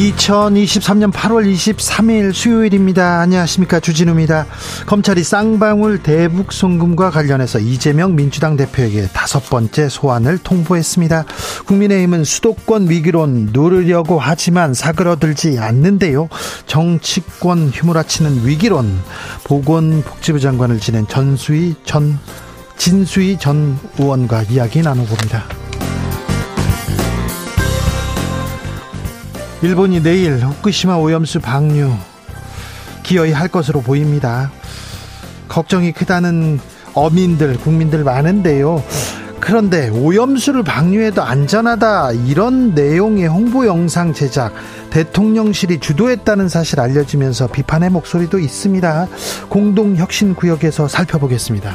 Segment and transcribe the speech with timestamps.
[0.00, 3.20] 2023년 8월 23일 수요일입니다.
[3.20, 3.80] 안녕하십니까.
[3.80, 4.46] 주진우입니다.
[4.86, 11.26] 검찰이 쌍방울 대북 송금과 관련해서 이재명 민주당 대표에게 다섯 번째 소환을 통보했습니다.
[11.66, 16.30] 국민의힘은 수도권 위기론 누르려고 하지만 사그러들지 않는데요.
[16.66, 18.98] 정치권 휘몰아치는 위기론
[19.44, 22.18] 보건복지부 장관을 지낸 전수희 전
[22.78, 25.59] 진수희 전 의원과 이야기 나눠봅니다.
[29.62, 31.92] 일본이 내일 후쿠시마 오염수 방류
[33.02, 34.50] 기어이 할 것으로 보입니다.
[35.48, 36.58] 걱정이 크다는
[36.94, 38.82] 어민들, 국민들 많은데요.
[39.38, 44.54] 그런데 오염수를 방류해도 안전하다 이런 내용의 홍보 영상 제작
[44.90, 49.08] 대통령실이 주도했다는 사실 알려지면서 비판의 목소리도 있습니다.
[49.48, 51.74] 공동 혁신 구역에서 살펴보겠습니다.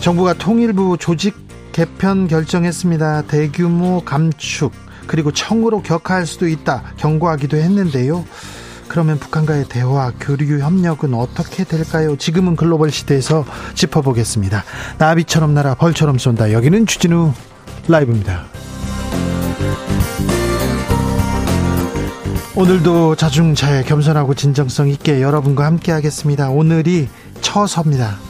[0.00, 3.22] 정부가 통일부 조직 개편 결정했습니다.
[3.22, 4.72] 대규모 감축
[5.06, 8.24] 그리고 청으로 격화할 수도 있다 경고하기도 했는데요.
[8.88, 12.16] 그러면 북한과의 대화, 교류 협력은 어떻게 될까요?
[12.16, 14.64] 지금은 글로벌 시대에서 짚어보겠습니다.
[14.98, 16.52] 나비처럼 날아 벌처럼 쏜다.
[16.52, 17.32] 여기는 주진우
[17.86, 18.46] 라이브입니다.
[22.56, 26.50] 오늘도 자중차에 겸손하고 진정성 있게 여러분과 함께 하겠습니다.
[26.50, 27.08] 오늘이
[27.40, 28.29] 처서입니다.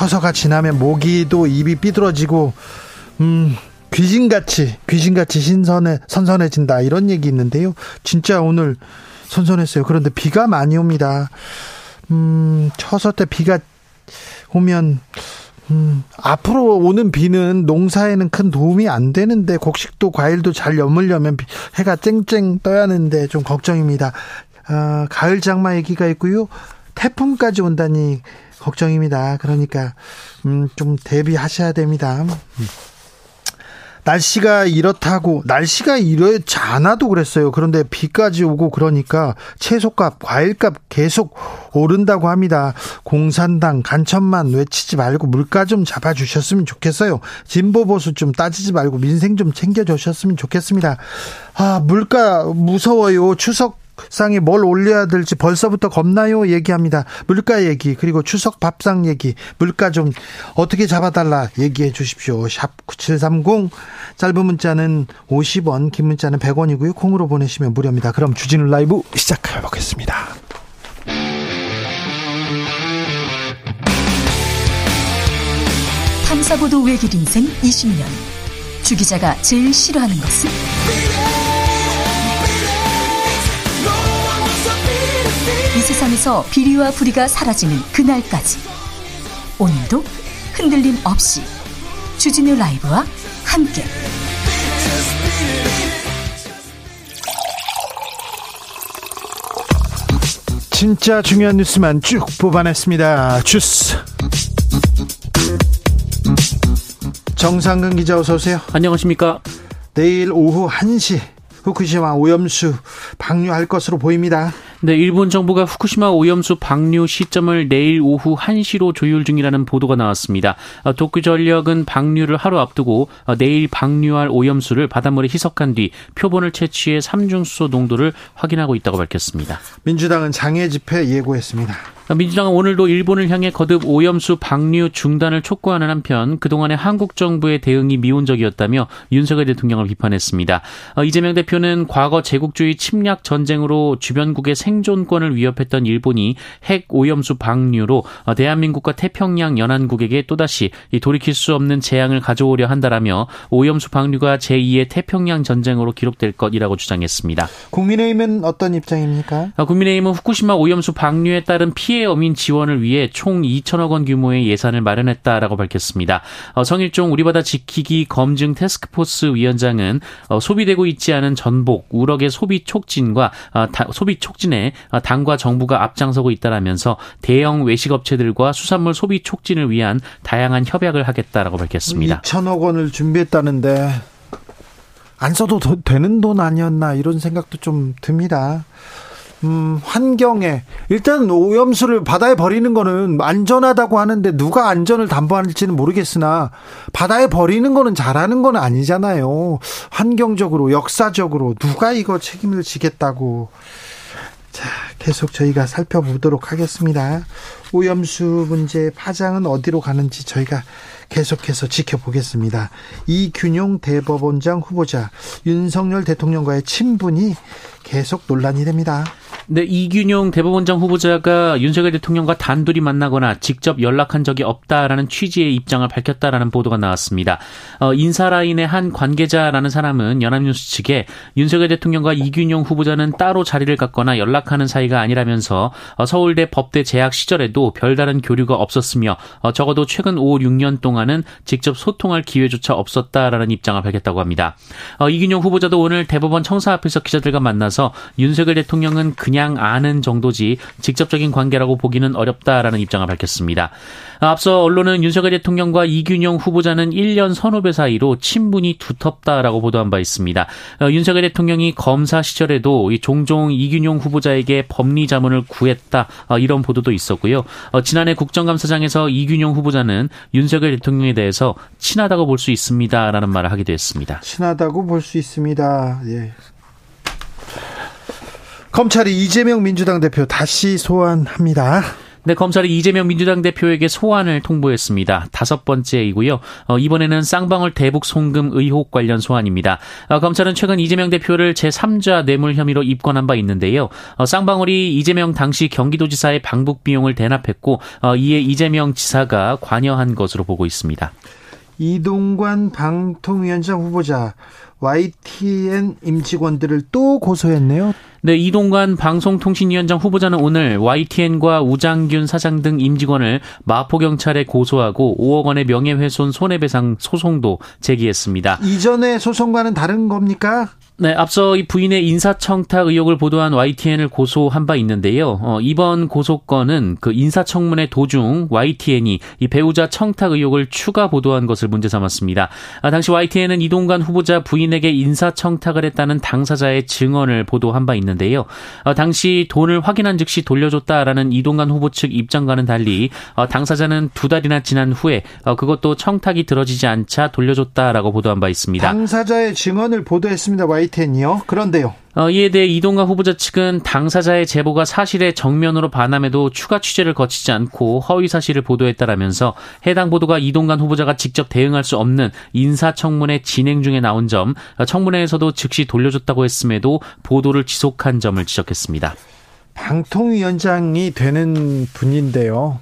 [0.00, 2.54] 처서가 지나면 모기도 입이 삐뚤어지고
[3.20, 3.54] 음
[3.92, 7.74] 귀신같이 귀신같이 신선해 선선해진다 이런 얘기 있는데요.
[8.02, 8.76] 진짜 오늘
[9.26, 9.84] 선선했어요.
[9.84, 11.28] 그런데 비가 많이 옵니다.
[12.10, 13.58] 음 처서 때 비가
[14.54, 15.00] 오면
[15.70, 21.36] 음, 앞으로 오는 비는 농사에는 큰 도움이 안 되는데 곡식도 과일도 잘 여물려면
[21.74, 24.12] 해가 쨍쨍 떠야 하는데 좀 걱정입니다.
[24.66, 26.48] 아, 가을 장마 얘기가 있고요.
[26.94, 28.22] 태풍까지 온다니
[28.60, 29.38] 걱정입니다.
[29.38, 29.94] 그러니까
[30.46, 32.24] 음, 좀 대비하셔야 됩니다.
[34.04, 37.50] 날씨가 이렇다고 날씨가 이렇지 않아도 그랬어요.
[37.50, 41.34] 그런데 비까지 오고 그러니까 채소값, 과일값 계속
[41.72, 42.74] 오른다고 합니다.
[43.02, 47.20] 공산당 간첩만 외치지 말고 물가 좀 잡아 주셨으면 좋겠어요.
[47.46, 50.96] 진보 보수 좀 따지지 말고 민생 좀 챙겨 주셨으면 좋겠습니다.
[51.54, 53.34] 아, 물가 무서워요.
[53.34, 53.78] 추석
[54.08, 57.04] 상에 뭘 올려야 될지 벌써부터 겁나요 얘기합니다.
[57.26, 60.10] 물가 얘기 그리고 추석 밥상 얘기 물가 좀
[60.54, 62.48] 어떻게 잡아달라 얘기해 주십시오.
[62.48, 63.70] 샵 9730
[64.16, 66.94] 짧은 문자는 50원 긴 문자는 100원이고요.
[66.94, 68.12] 콩으로 보내시면 무료입니다.
[68.12, 70.14] 그럼 주진우 라이브 시작해 보겠습니다.
[76.28, 78.04] 탐사보도 외길 인생 20년
[78.84, 81.19] 주 기자가 제일 싫어하는 것은?
[85.76, 88.58] 이 세상에서 비리와 부리가 사라지는 그날까지
[89.56, 90.02] 오늘도
[90.54, 91.42] 흔들림 없이
[92.18, 93.06] 주진우 라이브와
[93.44, 93.84] 함께
[100.72, 103.42] 진짜 중요한 뉴스만 쭉 뽑아냈습니다.
[103.42, 103.96] 주스
[107.36, 108.60] 정상근 기자 어서 오세요.
[108.72, 109.40] 안녕하십니까?
[109.94, 111.20] 내일 오후 1시
[111.62, 112.74] 후쿠시마 오염수
[113.18, 114.52] 방류할 것으로 보입니다.
[114.82, 120.56] 네, 일본 정부가 후쿠시마 오염수 방류 시점을 내일 오후 1시로 조율 중이라는 보도가 나왔습니다.
[120.84, 127.68] 어, 도쿄전력은 방류를 하루 앞두고 어, 내일 방류할 오염수를 바닷물에 희석한 뒤 표본을 채취해 삼중수소
[127.68, 129.60] 농도를 확인하고 있다고 밝혔습니다.
[129.82, 131.99] 민주당은 장애 집회 예고했습니다.
[132.16, 138.88] 민주당은 오늘도 일본을 향해 거듭 오염수 방류 중단을 촉구하는 한편 그동안의 한국 정부의 대응이 미온적이었다며
[139.12, 140.60] 윤석열 대통령을 비판했습니다.
[140.96, 146.34] 어, 이재명 대표는 과거 제국주의 침략 전쟁으로 주변국의 생존권을 위협했던 일본이
[146.64, 153.90] 핵 오염수 방류로 어, 대한민국과 태평양 연안국에게 또다시 돌이킬 수 없는 재앙을 가져오려 한다라며 오염수
[153.90, 157.46] 방류가 제2의 태평양 전쟁으로 기록될 것이라고 주장했습니다.
[157.70, 159.52] 국민의힘은 어떤 입장입니까?
[159.56, 164.48] 어, 국민의힘은 후쿠시마 오염수 방류에 따른 피해 피해 어민 지원을 위해 총 2천억 원 규모의
[164.48, 166.22] 예산을 마련했다라고 밝혔습니다.
[166.54, 173.32] 어, 성일종 우리바다 지키기 검증 테스크포스 위원장은 어, 소비되고 있지 않은 전복, 우럭의 소비 촉진과
[173.52, 180.64] 어, 소비 촉진에 당과 정부가 앞장서고 있다라면서 대형 외식 업체들과 수산물 소비 촉진을 위한 다양한
[180.66, 182.22] 협약을 하겠다라고 밝혔습니다.
[182.22, 183.90] 2천억 원을 준비했다는데
[185.18, 188.64] 안 써도 되는 돈 아니었나 이런 생각도 좀 듭니다.
[189.44, 196.50] 음, 환경에 일단 오염수를 바다에 버리는 거는 안전하다고 하는데 누가 안전을 담보할지는 모르겠으나
[196.92, 199.58] 바다에 버리는 거는 잘하는 건 아니잖아요.
[199.90, 203.48] 환경적으로 역사적으로 누가 이거 책임을 지겠다고
[204.52, 207.24] 자, 계속 저희가 살펴보도록 하겠습니다.
[207.72, 210.62] 오염수 문제 파장은 어디로 가는지 저희가
[211.10, 212.70] 계속해서 지켜보겠습니다.
[213.06, 215.10] 이균용 대법원장 후보자
[215.44, 217.34] 윤석열 대통령과의 친분이
[217.82, 219.04] 계속 논란이 됩니다.
[219.52, 226.52] 네, 이균용 대법원장 후보자가 윤석열 대통령과 단둘이 만나거나 직접 연락한 적이 없다라는 취지의 입장을 밝혔다라는
[226.52, 227.40] 보도가 나왔습니다.
[227.80, 231.06] 어, 인사라인의 한 관계자라는 사람은 연합뉴스 측에
[231.36, 237.72] 윤석열 대통령과 이균용 후보자는 따로 자리를 갖거나 연락하는 사이가 아니라면서 어, 서울대 법대 재학 시절에도
[237.72, 243.80] 별다른 교류가 없었으며 어, 적어도 최근 5, 6년 동안 은 직접 소통할 기회조차 없었다라는 입장을
[243.80, 244.56] 밝혔다고 합니다.
[244.98, 251.30] 어, 이균용 후보자도 오늘 대법원 청사 앞에서 기자들과 만나서 윤석열 대통령은 그냥 아는 정도지 직접적인
[251.30, 253.70] 관계라고 보기는 어렵다라는 입장을 밝혔습니다.
[254.20, 260.46] 앞서 언론은 윤석열 대통령과 이균용 후보자는 1년 선후배 사이로 친분이 두텁다라고 보도한 바 있습니다.
[260.82, 267.44] 어, 윤석열 대통령이 검사 시절에도 종종 이균용 후보자에게 법리 자문을 구했다 어, 이런 보도도 있었고요.
[267.72, 273.72] 어, 지난해 국정감사장에서 이균용 후보자는 윤석열 대통령 에 대해서 친하다고 볼 수 있습니다라는 말을 하기도
[273.72, 274.20] 했습니다.
[274.22, 276.00] 친하다고 볼 수 있습니다.
[276.06, 276.32] 예.
[278.72, 281.82] 검찰이 이재명 민주당 대표 다시 소환합니다.
[282.22, 285.28] 네, 검찰이 이재명 민주당 대표에게 소환을 통보했습니다.
[285.32, 286.40] 다섯 번째이고요.
[286.66, 289.78] 어, 이번에는 쌍방울 대북 송금 의혹 관련 소환입니다.
[290.08, 293.88] 어, 검찰은 최근 이재명 대표를 제3자 뇌물 혐의로 입건한 바 있는데요.
[294.16, 300.66] 어, 쌍방울이 이재명 당시 경기도지사의 방북 비용을 대납했고 어, 이에 이재명 지사가 관여한 것으로 보고
[300.66, 301.12] 있습니다.
[301.78, 304.34] 이동관 방통위원장 후보자
[304.80, 307.92] YTN 임직원들을 또 고소했네요.
[308.22, 316.32] 네, 이동관 방송통신위원장 후보자는 오늘 YTN과 우장균 사장 등 임직원을 마포경찰에 고소하고 5억 원의 명예훼손
[316.32, 318.58] 손해배상 소송도 제기했습니다.
[318.62, 320.70] 이전의 소송과는 다른 겁니까?
[321.02, 325.40] 네, 앞서 이 부인의 인사청탁 의혹을 보도한 YTN을 고소한 바 있는데요.
[325.40, 331.88] 어, 이번 고소건은 그 인사청문회 도중 YTN이 이 배우자 청탁 의혹을 추가 보도한 것을 문제
[331.88, 332.50] 삼았습니다.
[332.82, 338.44] 아, 당시 YTN은 이동관 후보자 부인에게 인사청탁을 했다는 당사자의 증언을 보도한 바 있는데요.
[338.84, 344.60] 어, 당시 돈을 확인한 즉시 돌려줬다라는 이동관 후보 측 입장과는 달리 어, 당사자는 두 달이나
[344.60, 348.86] 지난 후에 어, 그것도 청탁이 들어지지 않자 돌려줬다라고 보도한 바 있습니다.
[348.86, 350.66] 당사자의 증언을 보도했습니다.
[350.66, 350.89] YTN.
[350.90, 351.42] 테니요.
[351.46, 351.94] 그런데요.
[352.16, 358.00] 어, 이에 대해 이동관 후보자 측은 당사자의 제보가 사실에 정면으로 반함에도 추가 취재를 거치지 않고
[358.00, 359.54] 허위 사실을 보도했다라면서
[359.86, 365.52] 해당 보도가 이동관 후보자가 직접 대응할 수 없는 인사청문회 진행 중에 나온 점, 어, 청문회에서도
[365.52, 369.14] 즉시 돌려줬다고 했음에도 보도를 지속한 점을 지적했습니다.
[369.74, 372.80] 방통위원장이 되는 분인데요.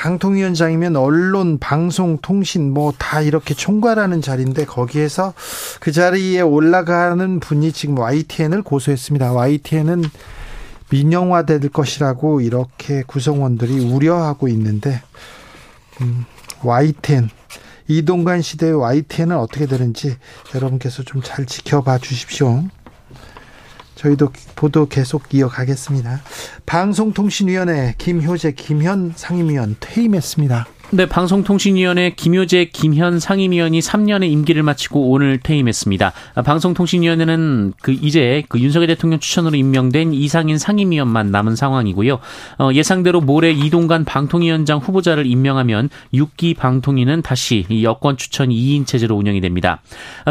[0.00, 5.34] 방통위원장이면 언론, 방송, 통신 뭐 다 이렇게 총괄하는 자리인데 거기에서
[5.80, 9.32] 그 자리에 올라가는 분이 지금 YTN을 고소했습니다.
[9.32, 10.04] YTN은
[10.90, 15.02] 민영화될 것이라고 이렇게 구성원들이 우려하고 있는데
[16.00, 16.24] 음,
[16.62, 17.28] YTN
[17.88, 20.16] 이동관 시대의 YTN은 어떻게 되는지
[20.54, 22.64] 여러분께서 좀 잘 지켜봐 주십시오.
[24.00, 26.22] 저희도 보도 계속 이어가겠습니다.
[26.64, 30.66] 방송통신위원회 김효재 김현 상임위원 퇴임했습니다.
[30.92, 36.12] 네, 방송통신위원회 김효재, 김현 상임위원이 3년의 임기를 마치고 오늘 퇴임했습니다.
[36.44, 42.18] 방송통신위원회는 그 이제 그 윤석열 대통령 추천으로 임명된 이상인 상임위원만 남은 상황이고요.
[42.58, 49.40] 어, 예상대로 모레 이동관 방통위원장 후보자를 임명하면 6기 방통위는 다시 여권 추천 2인 체제로 운영이
[49.40, 49.82] 됩니다.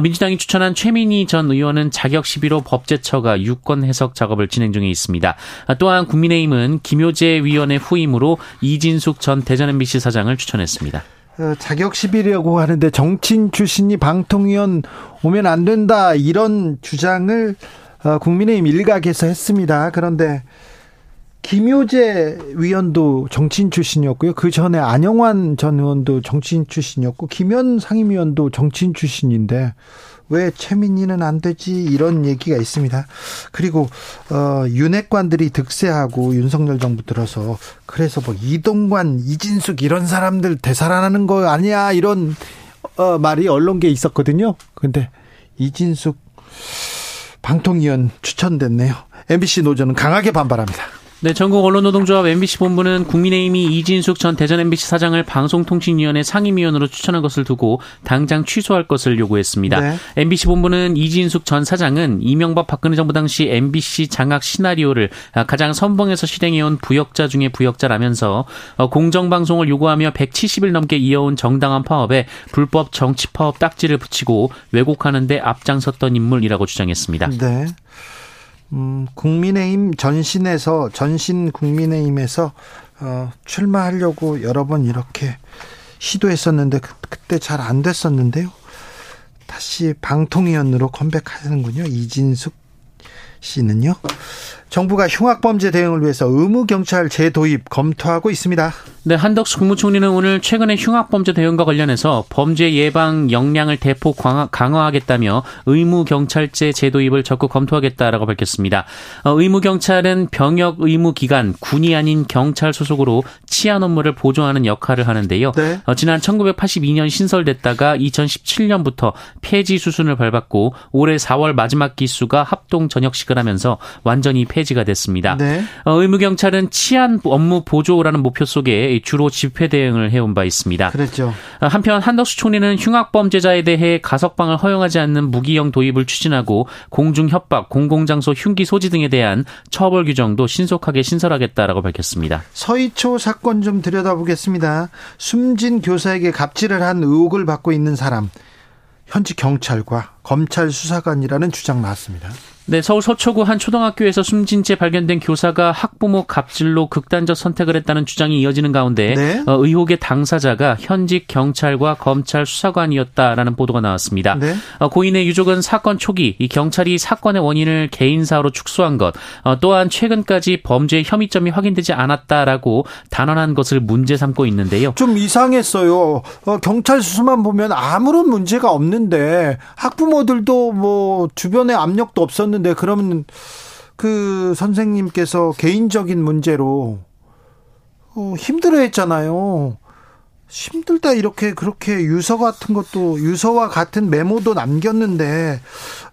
[0.04, 5.36] 민주당이 추천한 최민희 전 의원은 자격 시비로 법제처가 유권 해석 작업을 진행 중에 있습니다.
[5.80, 11.04] 또한 국민의힘은 김효재 위원의 후임으로 이진숙 전 대전 MBC 사장을 추천 추천했습니다.
[11.40, 14.84] 어, 자격 시비라고 하는데 정치인 출신이 방통위원
[15.24, 17.56] 오면 안 된다 이런 주장을
[18.04, 19.92] 어, 국민의힘 일각에서 했습니다.
[19.92, 20.44] 그런데
[21.42, 24.34] 김효재 위원도 정치인 출신이었고요.
[24.34, 29.74] 그 전에 안영환 전 의원도 정치인 출신이었고 김현 상임위원도 정치인 출신인데
[30.30, 33.08] 왜 최민희는 안 되지 이런 얘기가 있습니다.
[33.52, 33.90] 그리고
[34.30, 41.92] 어 윤핵관들이 득세하고 윤석열 정부 들어서 그래서 뭐 이동관, 이진숙 이런 사람들 되살아나는 거 아니야
[41.92, 42.36] 이런
[42.96, 44.56] 어 말이 언론계에 있었거든요.
[44.76, 45.10] 근데
[45.58, 46.18] 이진숙
[47.42, 48.94] 방통위원 추천됐네요.
[49.30, 50.99] MBC 노조는 강하게 반발합니다.
[51.22, 57.44] 네, 전국 언론노동조합 MBC 본부는 국민의힘이 이진숙 전 대전 MBC 사장을 방송통신위원회 상임위원으로 추천한 것을
[57.44, 59.80] 두고 당장 취소할 것을 요구했습니다.
[59.82, 59.98] 네.
[60.16, 65.10] MBC 본부는 이진숙 전 사장은 이명박 박근혜 정부 당시 MBC 장악 시나리오를
[65.46, 68.46] 가장 선봉에서 실행해온 부역자 중의 부역자라면서
[68.90, 76.16] 공정방송을 요구하며 170일 넘게 이어온 정당한 파업에 불법 정치 파업 딱지를 붙이고 왜곡하는 데 앞장섰던
[76.16, 77.30] 인물이라고 주장했습니다.
[77.40, 77.66] 네.
[78.74, 82.54] 음, 국민의힘 전신에서 전신 국민의힘에서
[83.02, 85.38] 어, 출마하려고 여러 번 이렇게
[86.00, 88.52] 시도했었는데 그, 그때 잘 안 됐었는데요.
[89.48, 91.84] 다시 방통위원으로 컴백하는군요.
[91.86, 92.54] 이진숙
[93.42, 93.96] 씨는요.
[94.70, 98.72] 정부가 흉악범죄 대응을 위해서 의무 경찰 재도입 검토하고 있습니다.
[99.10, 106.06] 네, 한덕수 국무총리는 오늘 최근에 흉악범죄 대응과 관련해서 범죄 예방 역량을 대폭 강화, 하겠다며 의무
[106.06, 108.86] 경찰제 재도입을 적극 검토하겠다라고 밝혔습니다.
[109.24, 115.54] 어, 의무 경찰은 병역 의무 기관, 군이 아닌 경찰 소속으로 치안 업무를 보조하는 역할을 하는데요.
[115.54, 115.82] 네.
[115.86, 123.80] 어, 지난 1982년 신설됐다가 2017년부터 폐지 수순을 밟았고 올해 4월 마지막 기수가 합동 전역식을 하면서
[124.04, 125.36] 완전히 폐 폐지가 됐습니다.
[125.38, 125.64] 네.
[125.86, 130.92] 어, 의무 경찰은 치안 업무 보조라는 목표 속에 주로 집회 대응을 해온 바 있습니다.
[130.92, 131.34] 그렇죠.
[131.62, 137.70] 어, 한편 한덕수 총리는 흉악 범죄자에 대해 가석방을 허용하지 않는 무기형 도입을 추진하고 공중 협박,
[137.70, 142.44] 공공장소 흉기 소지 등에 대한 처벌 규정도 신속하게 신설하겠다라고 밝혔습니다.
[142.54, 144.90] 서희초 사건 좀 들여다보겠습니다.
[145.18, 148.30] 숨진 교사에게 갑질을 한 의혹을 받고 있는 사람
[149.06, 152.30] 현지 경찰과 검찰 수사관이라는 주장 나왔습니다.
[152.70, 158.40] 네, 서울 서초구 한 초등학교에서 숨진 채 발견된 교사가 학부모 갑질로 극단적 선택을 했다는 주장이
[158.42, 159.44] 이어지는 가운데 네?
[159.48, 164.36] 어, 의혹의 당사자가 현직 경찰과 검찰 수사관이었다라는 보도가 나왔습니다.
[164.36, 164.54] 네?
[164.78, 170.62] 어, 고인의 유족은 사건 초기 이 경찰이 사건의 원인을 개인사로 축소한 것, 어, 또한 최근까지
[170.62, 174.94] 범죄 혐의점이 확인되지 않았다라고 단언한 것을 문제 삼고 있는데요.
[174.96, 176.22] 좀 이상했어요.
[176.46, 183.26] 어, 경찰 수사만 보면 아무런 문제가 없는데 학부모들도 뭐 주변에 압력도 없었는데 있었는데 그러면
[183.96, 187.00] 그 선생님께서 개인적인 문제로
[188.16, 189.78] 어, 힘들어했잖아요.
[190.48, 195.62] 힘들다 이렇게 그렇게 유서 같은 것도 유서와 같은 메모도 남겼는데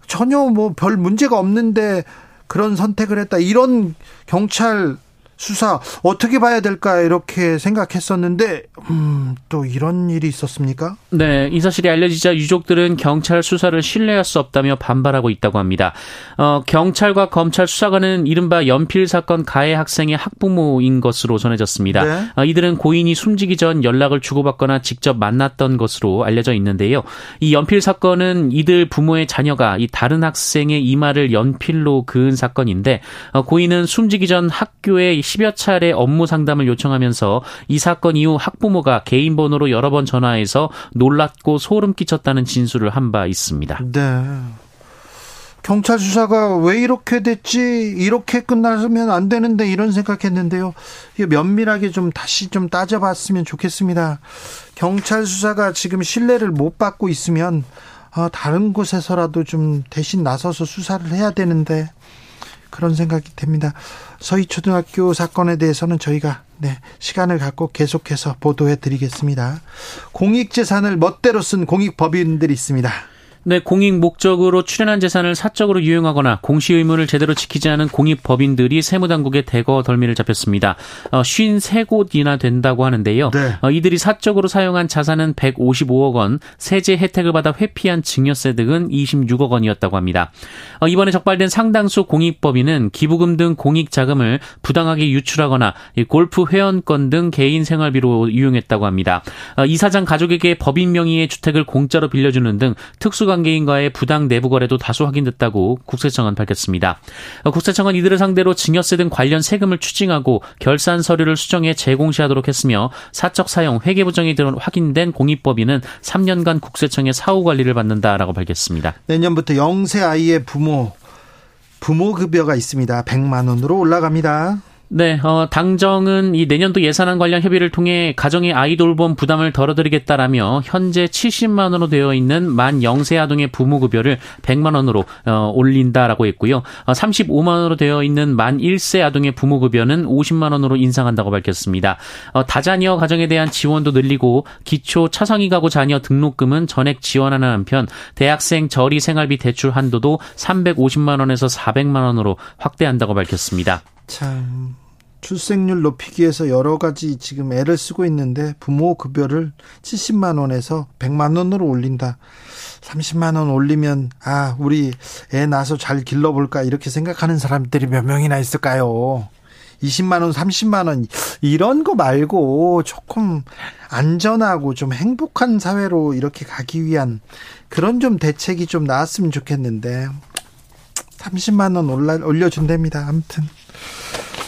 [0.05, 2.03] 전혀 뭐 별 문제가 없는데
[2.47, 4.97] 그런 선택을 했다 이런 경찰
[5.37, 10.97] 수사 어떻게 봐야 될까 이렇게 생각했었는데 음, 또 이런 일이 있었습니까?
[11.11, 15.93] 네, 이 사실이 알려지자 유족들은 경찰 수사를 신뢰할 수 없다며 반발하고 있다고 합니다.
[16.37, 22.03] 어, 경찰과 검찰 수사관은 이른바 연필 사건 가해 학생의 학부모인 것으로 전해졌습니다.
[22.03, 22.27] 네.
[22.35, 27.03] 어, 이들은 고인이 숨지기 전 연락을 주고받거나 직접 만났던 것으로 알려져 있는데요.
[27.39, 33.01] 이 연필 사건은 이들 부모의 자녀가 이 다른 학생의 이마를 연필로 그은 사건인데
[33.33, 39.35] 어, 고인은 숨지기 전 학교에 10여 차례 업무 상담을 요청하면서 이 사건 이후 학부모가 개인
[39.35, 43.79] 번호로 여러 번 전화해서 놀랐고 소름 끼쳤다는 진술을 한 바 있습니다.
[43.93, 44.23] 네.
[45.63, 47.59] 경찰 수사가 왜 이렇게 됐지?
[47.97, 50.73] 이렇게 끝나면 안 되는데 이런 생각했는데요.
[51.27, 54.19] 면밀하게 좀 다시 좀 따져봤으면 좋겠습니다.
[54.75, 57.63] 경찰 수사가 지금 신뢰를 못 받고 있으면
[58.15, 61.89] 어, 다른 곳에서라도 좀 대신 나서서 수사를 해야 되는데
[62.69, 63.73] 그런 생각이 됩니다.
[64.19, 69.61] 서희초등학교 사건에 대해서는 저희가 네, 시간을 갖고 계속해서 보도해 드리겠습니다.
[70.11, 72.91] 공익재산을 멋대로 쓴 공익법인들이 있습니다.
[73.47, 79.43] 네, 공익 목적으로 출연한 재산을 사적으로 유용하거나 공시 의무를 제대로 지키지 않은 공익 법인들이 세무당국에
[79.43, 80.75] 대거 덜미를 잡혔습니다.
[81.11, 83.31] 어, 53곳이나 된다고 하는데요.
[83.31, 83.55] 네.
[83.61, 89.95] 어, 이들이 사적으로 사용한 자산은 155억 원, 세제 혜택을 받아 회피한 증여세 등은 26억 원이었다고
[89.95, 90.33] 합니다.
[90.81, 95.73] 어, 이번에 적발된 상당수 공익 법인은 기부금 등 공익 자금을 부당하게 유출하거나
[96.09, 99.23] 골프 회원권 등 개인 생활비로 이용했다고 합니다.
[99.55, 104.77] 어, 이 사장 가족에게 법인 명의의 주택을 공짜로 빌려주는 등 특수관 관계인과의 부당 내부 거래도
[104.77, 106.99] 다수 확인됐다고 국세청은 밝혔습니다.
[107.43, 113.79] 국세청은 이들을 상대로 증여세 등 관련 세금을 추징하고 결산 서류를 수정해 재공시하도록 했으며 사적 사용
[113.85, 118.95] 회계 부정이 확인된 공익법인은 3년간 국세청의 사후 관리를 받는다라고 밝혔습니다.
[119.07, 120.93] 내년부터 영세 아이의 부모
[121.79, 123.03] 부모 급여가 있습니다.
[123.03, 124.57] 100만 원으로 올라갑니다.
[124.89, 131.59] 네, 어, 당정은 이 내년도 예산안 관련 협의를 통해 가정의 아이돌봄 부담을 덜어드리겠다라며 현재 70만
[131.63, 136.63] 원으로 되어 있는 만 0세 아동의 부모급여를 100만 원으로 어, 올린다라고 했고요.
[136.85, 141.97] 어, 35만 원으로 되어 있는 만 1세 아동의 부모급여는 50만 원으로 인상한다고 밝혔습니다.
[142.31, 148.69] 어, 다자녀 가정에 대한 지원도 늘리고 기초 차상위 가구 자녀 등록금은 전액 지원하는 한편 대학생
[148.69, 153.81] 저리 생활비 대출 한도도 350만 원에서 400만 원으로 확대한다고 밝혔습니다.
[154.07, 154.75] 참
[155.21, 161.65] 출생률 높이기 위해서 여러 가지 지금 애를 쓰고 있는데 부모 급여를 70만 원에서 100만 원으로
[161.65, 162.17] 올린다.
[162.81, 164.93] 30만 원 올리면 아 우리
[165.33, 169.27] 애 낳아서 잘 길러 볼까 이렇게 생각하는 사람들이 몇 명이나 있을까요?
[169.83, 171.05] 20만 원, 30만 원
[171.41, 173.43] 이런 거 말고 조금
[173.89, 177.19] 안전하고 좀 행복한 사회로 이렇게 가기 위한
[177.69, 180.07] 그런 좀 대책이 좀 나왔으면 좋겠는데
[181.17, 183.07] 30만 원 올라 올려준답니다.
[183.07, 183.43] 아무튼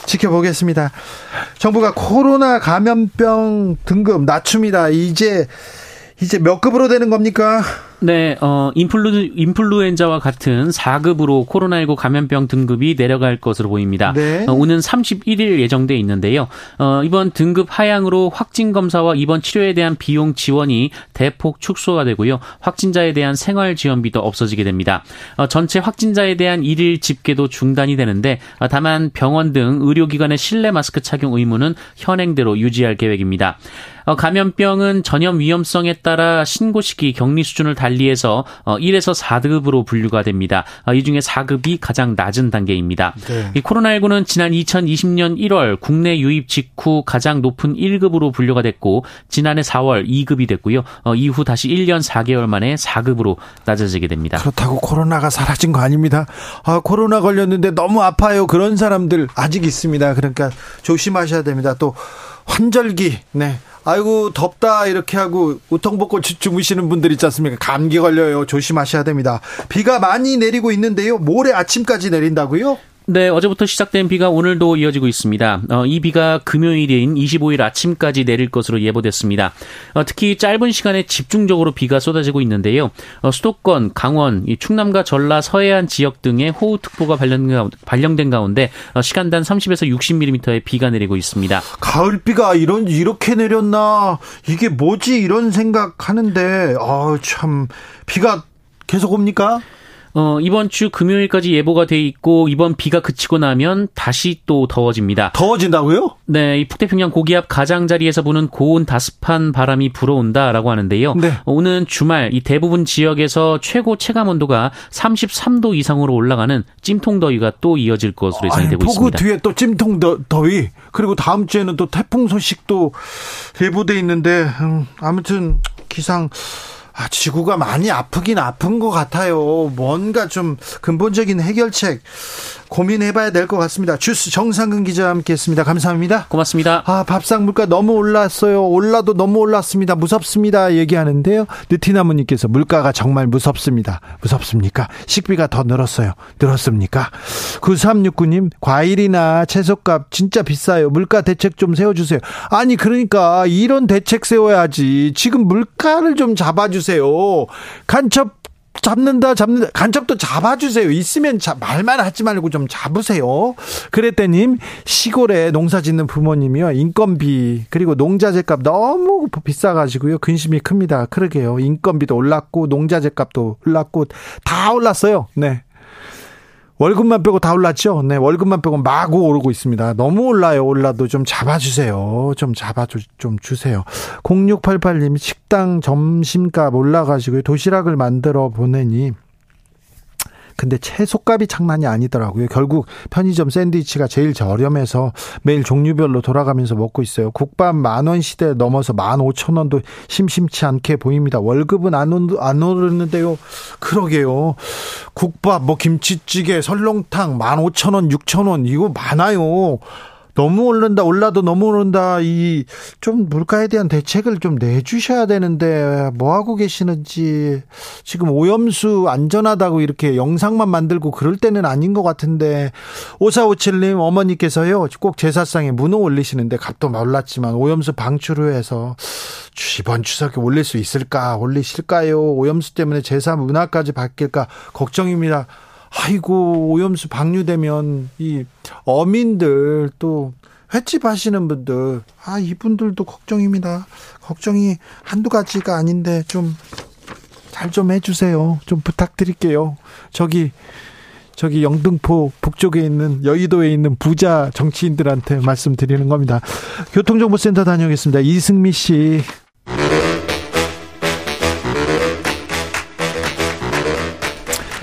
[0.05, 0.91] 지켜보겠습니다.
[1.57, 4.89] 정부가 코로나 감염병 등급 낮춥니다.
[4.89, 5.47] 이제
[6.21, 7.63] 이제 몇 급으로 되는 겁니까?
[8.01, 14.13] 네, 어, 인플루, 인플루엔자와 같은 4급으로 코로나19 감염병 등급이 내려갈 것으로 보입니다.
[14.13, 14.45] 네.
[14.47, 16.47] 어, 오는 31일 예정돼 있는데요.
[16.77, 22.39] 어, 이번 등급 하향으로 확진 검사와 입원 치료에 대한 비용 지원이 대폭 축소가 되고요.
[22.61, 25.03] 확진자에 대한 생활 지원비도 없어지게 됩니다.
[25.35, 31.01] 어, 전체 확진자에 대한 일일 집계도 중단이 되는데 어, 다만 병원 등 의료기관의 실내 마스크
[31.01, 33.57] 착용 의무는 현행대로 유지할 계획입니다.
[34.09, 40.23] 어, 감염병은 전염 위험성에 따라 신고 시기 격리 수준을 달 리해서 1에서 어, 4급으로 분류가
[40.23, 40.65] 됩니다.
[40.85, 43.13] 어, 이 중에 4급이 가장 낮은 단계입니다.
[43.27, 43.51] 네.
[43.55, 50.07] 이 코로나19는 지난 2020년 1월 국내 유입 직후 가장 높은 1급으로 분류가 됐고 지난해 4월
[50.07, 50.83] 2급이 됐고요.
[51.15, 54.37] 이후 다시 1년 4개월 만에 4급으로 낮아지게 됩니다.
[54.37, 56.25] 그렇다고 코로나가 사라진 거 아닙니다.
[56.63, 58.47] 아, 코로나 걸렸는데 너무 아파요.
[58.47, 60.13] 그런 사람들 아직 있습니다.
[60.13, 60.49] 그러니까
[60.81, 61.75] 조심하셔야 됩니다.
[61.77, 61.93] 또
[62.45, 63.57] 환절기, 네.
[63.89, 67.57] 아이고 덥다 이렇게 하고 우통 벗고 주무시는 분들 있지 않습니까?
[67.59, 68.45] 감기 걸려요.
[68.45, 69.41] 조심하셔야 됩니다.
[69.67, 71.17] 비가 많이 내리고 있는데요.
[71.17, 72.77] 모레 아침까지 내린다고요?
[73.11, 75.61] 네, 어제부터 시작된 비가 오늘도 이어지고 있습니다.
[75.71, 79.51] 어, 이 비가 금요일인 25일 아침까지 내릴 것으로 예보됐습니다.
[79.95, 82.91] 어, 특히 짧은 시간에 집중적으로 비가 쏟아지고 있는데요.
[83.21, 89.91] 어, 수도권, 강원, 충남과 전라, 서해안 지역 등의 호우특보가 발령, 발령된 가운데 어, 시간당 30에서
[89.91, 91.61] 60mm의 비가 내리고 있습니다.
[91.81, 94.19] 가을 비가 이런 이렇게 내렸나?
[94.47, 95.19] 이게 뭐지?
[95.19, 97.69] 이런 생각하는데 아, 참
[98.05, 98.43] 비가
[98.85, 99.61] 계속 옵니까?
[100.13, 105.31] 어, 이번 주 금요일까지 예보가 돼 있고 이번 비가 그치고 나면 다시 또 더워집니다.
[105.33, 106.15] 더워진다고요?
[106.25, 111.13] 네, 이 북태평양 고기압 가장자리에서 부는 고온 다습한 바람이 불어온다라고 하는데요.
[111.15, 111.33] 네.
[111.45, 117.77] 어, 오는 주말 이 대부분 지역에서 최고 체감 온도가 33도 이상으로 올라가는 찜통 더위가 또
[117.77, 119.17] 이어질 것으로 예상이 되고 폭우 있습니다.
[119.17, 122.93] 뒤에 또 찜통 더위 그리고 다음 주에는 또 태풍 소식도
[123.61, 126.29] 예보돼 있는데 음, 아무튼 기상
[126.99, 129.71] 아, 지구가 많이 아프긴 아픈 것 같아요.
[129.73, 132.01] 뭔가 좀 근본적인 해결책
[132.67, 133.97] 고민해봐야 될 것 같습니다.
[133.97, 135.63] 주스 정상근 기자와 함께했습니다.
[135.63, 136.25] 감사합니다.
[136.27, 136.83] 고맙습니다.
[136.85, 138.67] 아 밥상 물가 너무 올랐어요.
[138.67, 139.95] 올라도 너무 올랐습니다.
[139.95, 140.73] 무섭습니다.
[140.75, 141.47] 얘기하는데요.
[141.71, 144.01] 느티나무님께서 물가가 정말 무섭습니다.
[144.21, 144.87] 무섭습니까?
[145.07, 146.13] 식비가 더 늘었어요.
[146.39, 147.09] 늘었습니까?
[147.61, 150.89] 9369님 과일이나 채소값 진짜 비싸요.
[150.89, 152.19] 물가 대책 좀 세워주세요.
[152.51, 155.13] 아니 그러니까 이런 대책 세워야지.
[155.15, 156.88] 지금 물가를 좀 잡아주세요.
[157.87, 158.39] 간첩
[158.81, 159.69] 잡는다 잡는다.
[159.73, 160.89] 간첩도 잡아주세요.
[160.91, 163.55] 있으면 자, 말만 하지 말고 좀 잡으세요.
[163.91, 166.71] 그랬더님 시골에 농사 짓는 부모님이요.
[166.71, 170.19] 인건비 그리고 농자재값 너무 비싸가지고요.
[170.19, 171.05] 근심이 큽니다.
[171.07, 171.59] 그러게요.
[171.59, 174.05] 인건비도 올랐고 농자재값도 올랐고
[174.43, 175.27] 다 올랐어요.
[175.35, 175.63] 네
[176.79, 178.01] 월급만 빼고 다 올랐죠?
[178.03, 179.95] 네, 월급만 빼고 마구 오르고 있습니다.
[179.95, 180.65] 너무 올라요.
[180.65, 182.31] 올라도 좀 잡아주세요.
[182.37, 183.83] 좀 잡아주, 좀 주세요.
[184.23, 189.11] 0688님, 식당 점심값 올라가지고 도시락을 만들어 보내니
[190.59, 192.47] 근데 채소값이 장난이 아니더라고요.
[192.47, 197.31] 결국 편의점 샌드위치가 제일 저렴해서 매일 종류별로 돌아가면서 먹고 있어요.
[197.31, 201.39] 국밥 만 원 시대 넘어서 만 오천 원도 심심치 않게 보입니다.
[201.39, 203.37] 월급은 안, 안 오르는데요.
[203.79, 204.55] 그러게요.
[205.13, 209.79] 국밥, 뭐 김치찌개, 설렁탕 만 오천 원, 육천 원 이거 많아요.
[210.39, 212.63] 너무 오른다 올라도 너무 오른다 이
[213.01, 217.61] 좀 물가에 대한 대책을 좀 내주셔야 되는데 뭐 하고 계시는지
[218.03, 222.71] 지금 오염수 안전하다고 이렇게 영상만 만들고 그럴 때는 아닌 것 같은데
[223.19, 228.95] 오사오칠님 어머니께서요 꼭 제사상에 문어 올리시는데 값도 올랐지만 오염수 방출을 해서
[229.79, 235.47] 이번 추석에 올릴 수 있을까 올리실까요 오염수 때문에 제사 문화까지 바뀔까 걱정입니다.
[235.91, 238.45] 아이고 오염수 방류되면 이
[238.85, 240.33] 어민들 또
[240.73, 243.87] 횟집 하시는 분들 아 이분들도 걱정입니다.
[244.21, 248.59] 걱정이 한두 가지가 아닌데 좀잘좀 해주세요.
[248.65, 249.77] 좀 부탁드릴게요.
[250.11, 250.51] 저기
[251.35, 256.41] 저기 영등포 북쪽에 있는 여의도에 있는 부자 정치인들한테 말씀드리는 겁니다.
[256.91, 258.19] 교통정보센터 다녀오겠습니다.
[258.19, 259.21] 이승미 씨.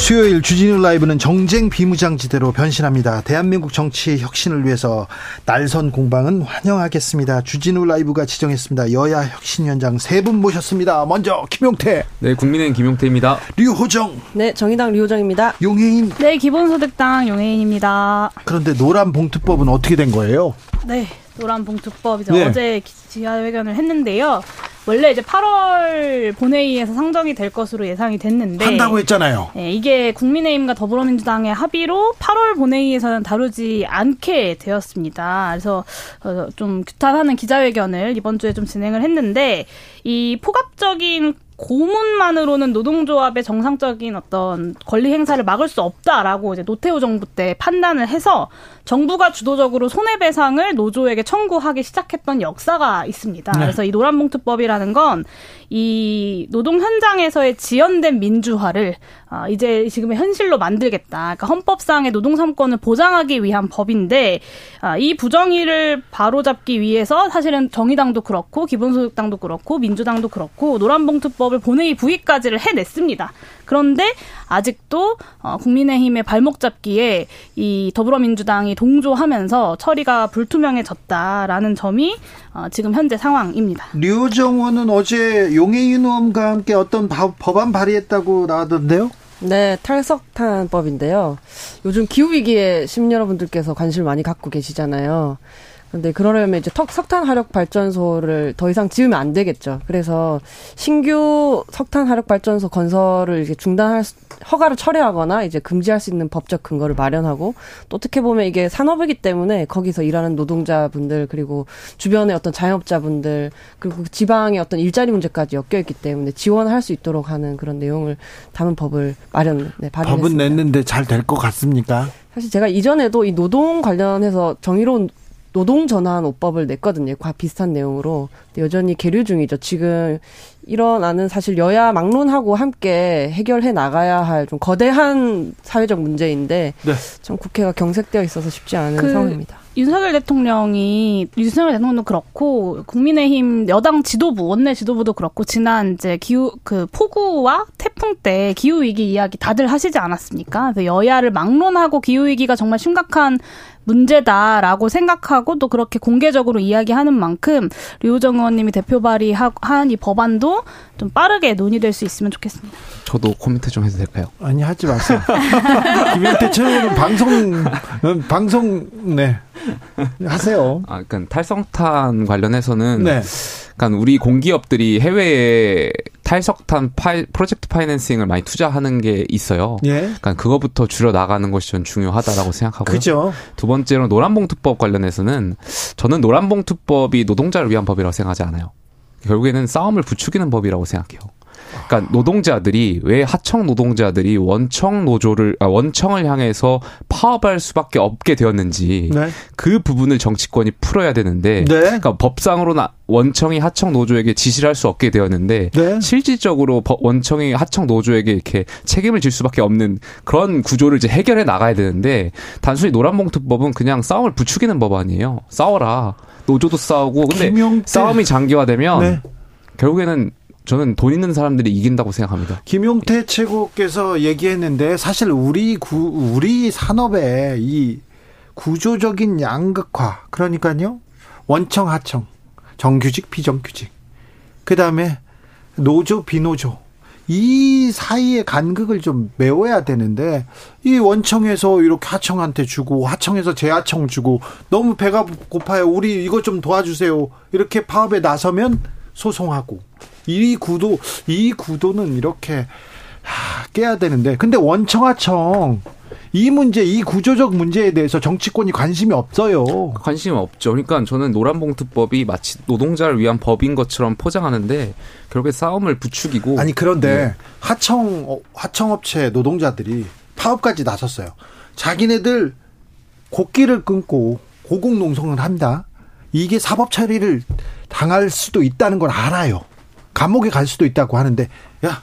[0.00, 3.20] 수요일 주진우 라이브는 정쟁 비무장지대로 변신합니다.
[3.20, 5.06] 대한민국 정치 혁신을 위해서
[5.44, 7.42] 날선 공방은 환영하겠습니다.
[7.42, 8.92] 주진우 라이브가 지정했습니다.
[8.92, 11.04] 여야 혁신위원장 세 분 모셨습니다.
[11.06, 12.04] 먼저 김용태.
[12.18, 13.38] 네, 국민의힘 김용태입니다.
[13.56, 14.20] 류호정.
[14.32, 15.54] 네, 정의당 류호정입니다.
[15.62, 16.08] 용해인.
[16.18, 18.30] 네, 기본소득당 용해인입니다.
[18.44, 20.54] 그런데 노란 봉투법은 어떻게 된 거예요?
[20.86, 21.06] 네,
[21.38, 22.44] 노란 봉투법 이제 네.
[22.46, 24.42] 어제 기자회견을 했는데요.
[24.86, 29.50] 원래 이제 8월 본회의에서 상정이 될 것으로 예상이 됐는데 한다고 했잖아요.
[29.54, 35.48] 네, 이게 국민의힘과 더불어민주당의 합의로 8월 본회의에서는 다루지 않게 되었습니다.
[35.52, 35.84] 그래서
[36.24, 39.66] 어, 좀 규탄하는 기자회견을 이번 주에 좀 진행을 했는데
[40.04, 47.54] 이 포괄적인 고문만으로는 노동조합의 정상적인 어떤 권리 행사를 막을 수 없다라고 이제 노태우 정부 때
[47.58, 48.48] 판단을 해서
[48.84, 53.52] 정부가 주도적으로 손해배상을 노조에게 청구하기 시작했던 역사가 있습니다.
[53.52, 53.58] 네.
[53.60, 55.24] 그래서 이 노란봉투법이라는 건
[55.72, 58.96] 이 노동 현장에서의 지연된 민주화를
[59.28, 61.36] 아, 이제 지금의 현실로 만들겠다.
[61.36, 64.40] 그러니까 헌법상의 노동 삼권을 보장하기 위한 법인데
[64.80, 72.58] 아, 이 부정의를 바로잡기 위해서 사실은 정의당도 그렇고 기본소득당도 그렇고 민주당도 그렇고 노란봉투법을 본회의 부의까지를
[72.58, 73.32] 해냈습니다.
[73.64, 74.12] 그런데
[74.50, 82.16] 아직도 어, 국민의힘의 발목 잡기에 이 더불어민주당이 동조하면서 처리가 불투명해졌다라는 점이
[82.52, 83.86] 어, 지금 현재 상황입니다.
[83.94, 89.10] 류정원은 어제 용해인 의원과 함께 어떤 법안 발의했다고 나왔던데요?
[89.40, 91.38] 네, 탈석탄법인데요.
[91.86, 95.38] 요즘 기후위기에 시민 여러분들께서 관심을 많이 갖고 계시잖아요.
[95.90, 99.80] 근데 그러려면 이제 턱 석탄 화력 발전소를 더 이상 지으면 안 되겠죠.
[99.88, 100.40] 그래서
[100.76, 104.04] 신규 석탄 화력 발전소 건설을 이제 중단할
[104.52, 107.54] 허가를 철회하거나 이제 금지할 수 있는 법적 근거를 마련하고
[107.88, 111.66] 또 어떻게 보면 이게 산업이기 때문에 거기서 일하는 노동자분들 그리고
[111.98, 113.50] 주변의 어떤 자영업자분들
[113.80, 118.16] 그리고 지방의 어떤 일자리 문제까지 엮여 있기 때문에 지원할 수 있도록 하는 그런 내용을
[118.52, 120.16] 담은 법을 마련 네, 발의했습니다.
[120.16, 122.06] 법은 냈는데 잘 될 것 같습니까?
[122.32, 125.08] 사실 제가 이전에도 이 노동 관련해서 정의로운
[125.52, 127.16] 노동 전환 오법을 냈거든요.
[127.16, 128.28] 과 비슷한 내용으로.
[128.58, 129.56] 여전히 계류 중이죠.
[129.58, 130.18] 지금
[130.66, 136.92] 일어나는 사실 여야 막론하고 함께 해결해 나가야 할 좀 거대한 사회적 문제인데 네.
[137.22, 139.58] 참 국회가 경색되어 있어서 쉽지 않은 그 상황입니다.
[139.76, 146.86] 윤석열 대통령이 윤석열 대통령도 그렇고 국민의힘 여당 지도부 원내 지도부도 그렇고 지난 이제 기후 그
[146.90, 150.72] 폭우와 태풍 때 기후 위기 이야기 다들 하시지 않았습니까?
[150.72, 153.38] 그래서 여야를 막론하고 기후 위기가 정말 심각한
[153.84, 157.68] 문제다라고 생각하고 또 그렇게 공개적으로 이야기하는 만큼
[158.00, 160.62] 류호정 의원님이 대표 발의한 이 법안도
[160.98, 162.76] 좀 빠르게 논의될 수 있으면 좋겠습니다.
[163.04, 164.26] 저도 코멘트 좀 해도 될까요?
[164.40, 165.20] 아니 하지 마세요.
[166.14, 167.64] 김현태 최고는 방송
[168.28, 169.36] 방송 네
[170.24, 170.82] 하세요.
[170.86, 173.22] 아, 그러니까 탈성탄 관련해서는 네.
[173.80, 175.90] 그러니까 우리 공기업들이 해외에
[176.22, 179.78] 탈석탄 파이, 프로젝트 파이낸싱을 많이 투자하는 게 있어요.
[179.86, 180.00] 예.
[180.00, 182.94] 그러니까 그거부터 줄여 나가는 것이 전 중요하다라고 생각하고요.
[182.94, 183.32] 그죠.
[183.56, 185.56] 두 번째로 노란봉투법 관련해서는
[185.96, 188.72] 저는 노란봉투법이 노동자를 위한 법이라고 생각하지 않아요.
[189.22, 191.20] 결국에는 싸움을 부추기는 법이라고 생각해요.
[191.86, 199.28] 그러니까 노동자들이 왜 하청 노동자들이 원청 노조를 아, 원청을 향해서 파업할 수밖에 없게 되었는지 네.
[199.56, 201.80] 그 부분을 정치권이 풀어야 되는데 네.
[201.80, 206.00] 그러니까 법상으로는 원청이 하청 노조에게 지시를 할 수 없게 되었는데 네.
[206.00, 212.30] 실질적으로 원청이 하청 노조에게 이렇게 책임을 질 수밖에 없는 그런 구조를 이제 해결해 나가야 되는데
[212.60, 215.40] 단순히 노란봉투법은 그냥 싸움을 부추기는 법 아니에요.
[215.48, 216.14] 싸워라.
[216.46, 217.82] 노조도 싸우고 근데 김용태.
[217.86, 219.20] 싸움이 장기화되면 네.
[219.76, 220.30] 결국에는
[220.70, 222.62] 저는 돈 있는 사람들이 이긴다고 생각합니다.
[222.64, 225.96] 김용태 최고께서 얘기했는데 사실 우리 구,
[226.36, 227.98] 우리 산업의 이
[228.54, 231.00] 구조적인 양극화 그러니까요.
[231.48, 232.28] 원청 하청
[232.76, 233.90] 정규직 비정규직.
[234.62, 235.18] 그 다음에
[235.74, 236.78] 노조 비노조.
[237.26, 240.46] 이 사이의 간극을 좀 메워야 되는데
[240.84, 245.88] 이 원청에서 이렇게 하청한테 주고 하청에서 재하청 주고 너무 배가 고파요.
[245.88, 247.28] 우리 이거 좀 도와주세요.
[247.50, 249.80] 이렇게 파업에 나서면 소송하고
[250.26, 252.66] 이 구도 이 구도는 이렇게
[253.22, 255.82] 하, 깨야 되는데 근데 원청하청
[256.32, 259.92] 이 문제, 이 구조적 문제에 대해서 정치권이 관심이 없어요.
[259.94, 260.70] 관심이 없죠.
[260.70, 264.94] 그러니까 저는 노란봉투법이 마치 노동자를 위한 법인 것처럼 포장하는데
[265.30, 267.34] 결국에 싸움을 부추기고 아니 그런데 네.
[267.58, 271.30] 하청 어, 하청업체 노동자들이 파업까지 나섰어요.
[271.74, 272.54] 자기네들
[273.30, 275.86] 곡기를 끊고 고공농성을 한다.
[276.32, 277.42] 이게 사법 처리를
[277.88, 279.62] 당할 수도 있다는 걸 알아요.
[280.14, 281.48] 감옥에 갈 수도 있다고 하는데
[281.84, 282.02] 야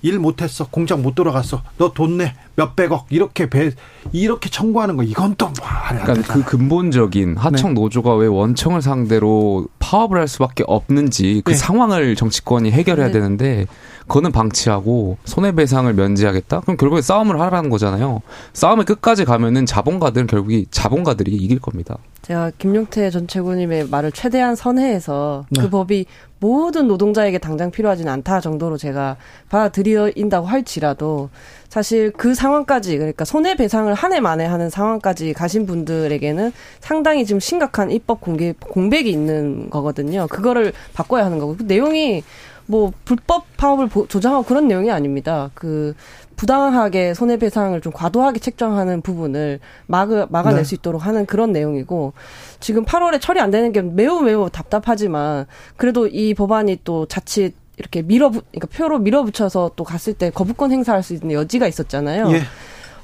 [0.00, 3.72] 일 못했어 공장 못 돌아갔어 너 돈 내 몇백억 이렇게 배
[4.12, 7.80] 이렇게 청구하는 거 이건 또 말이 그러니까 그 근본적인 하청 네.
[7.80, 11.56] 노조가 왜 원청을 상대로 파업을 할 수밖에 없는지 그 네.
[11.56, 13.12] 상황을 정치권이 해결해야 네.
[13.12, 13.66] 되는데
[14.02, 21.32] 그거는 방치하고 손해배상을 면제하겠다 그럼 결국에 싸움을 하라는 거잖아요 싸움을 끝까지 가면은 자본가들은 결국에 자본가들이
[21.34, 21.96] 이길 겁니다
[22.28, 25.62] 제가 김용태 전 최고님의 말을 최대한 선회해서 네.
[25.62, 26.04] 그 법이
[26.40, 29.16] 모든 노동자에게 당장 필요하지는 않다 정도로 제가
[29.48, 31.30] 받아들인다고 할지라도
[31.70, 37.90] 사실 그 상황까지 그러니까 손해배상을 한 해 만에 하는 상황까지 가신 분들에게는 상당히 지금 심각한
[37.90, 40.26] 입법 공개 공백이 있는 거거든요.
[40.28, 42.22] 그거를 바꿔야 하는 거고 그 내용이
[42.68, 45.50] 뭐 불법 파업을 조장하고 그런 내용이 아닙니다.
[45.54, 45.94] 그
[46.36, 50.64] 부당하게 손해배상을 좀 과도하게 책정하는 부분을 막 막아낼 네.
[50.64, 52.12] 수 있도록 하는 그런 내용이고
[52.60, 58.02] 지금 8월에 처리 안 되는 게 매우 매우 답답하지만 그래도 이 법안이 또 자칫 이렇게
[58.02, 62.30] 밀어 그러니까 표로 밀어붙여서 또 갔을 때 거부권 행사할 수 있는 여지가 있었잖아요.
[62.32, 62.42] 예.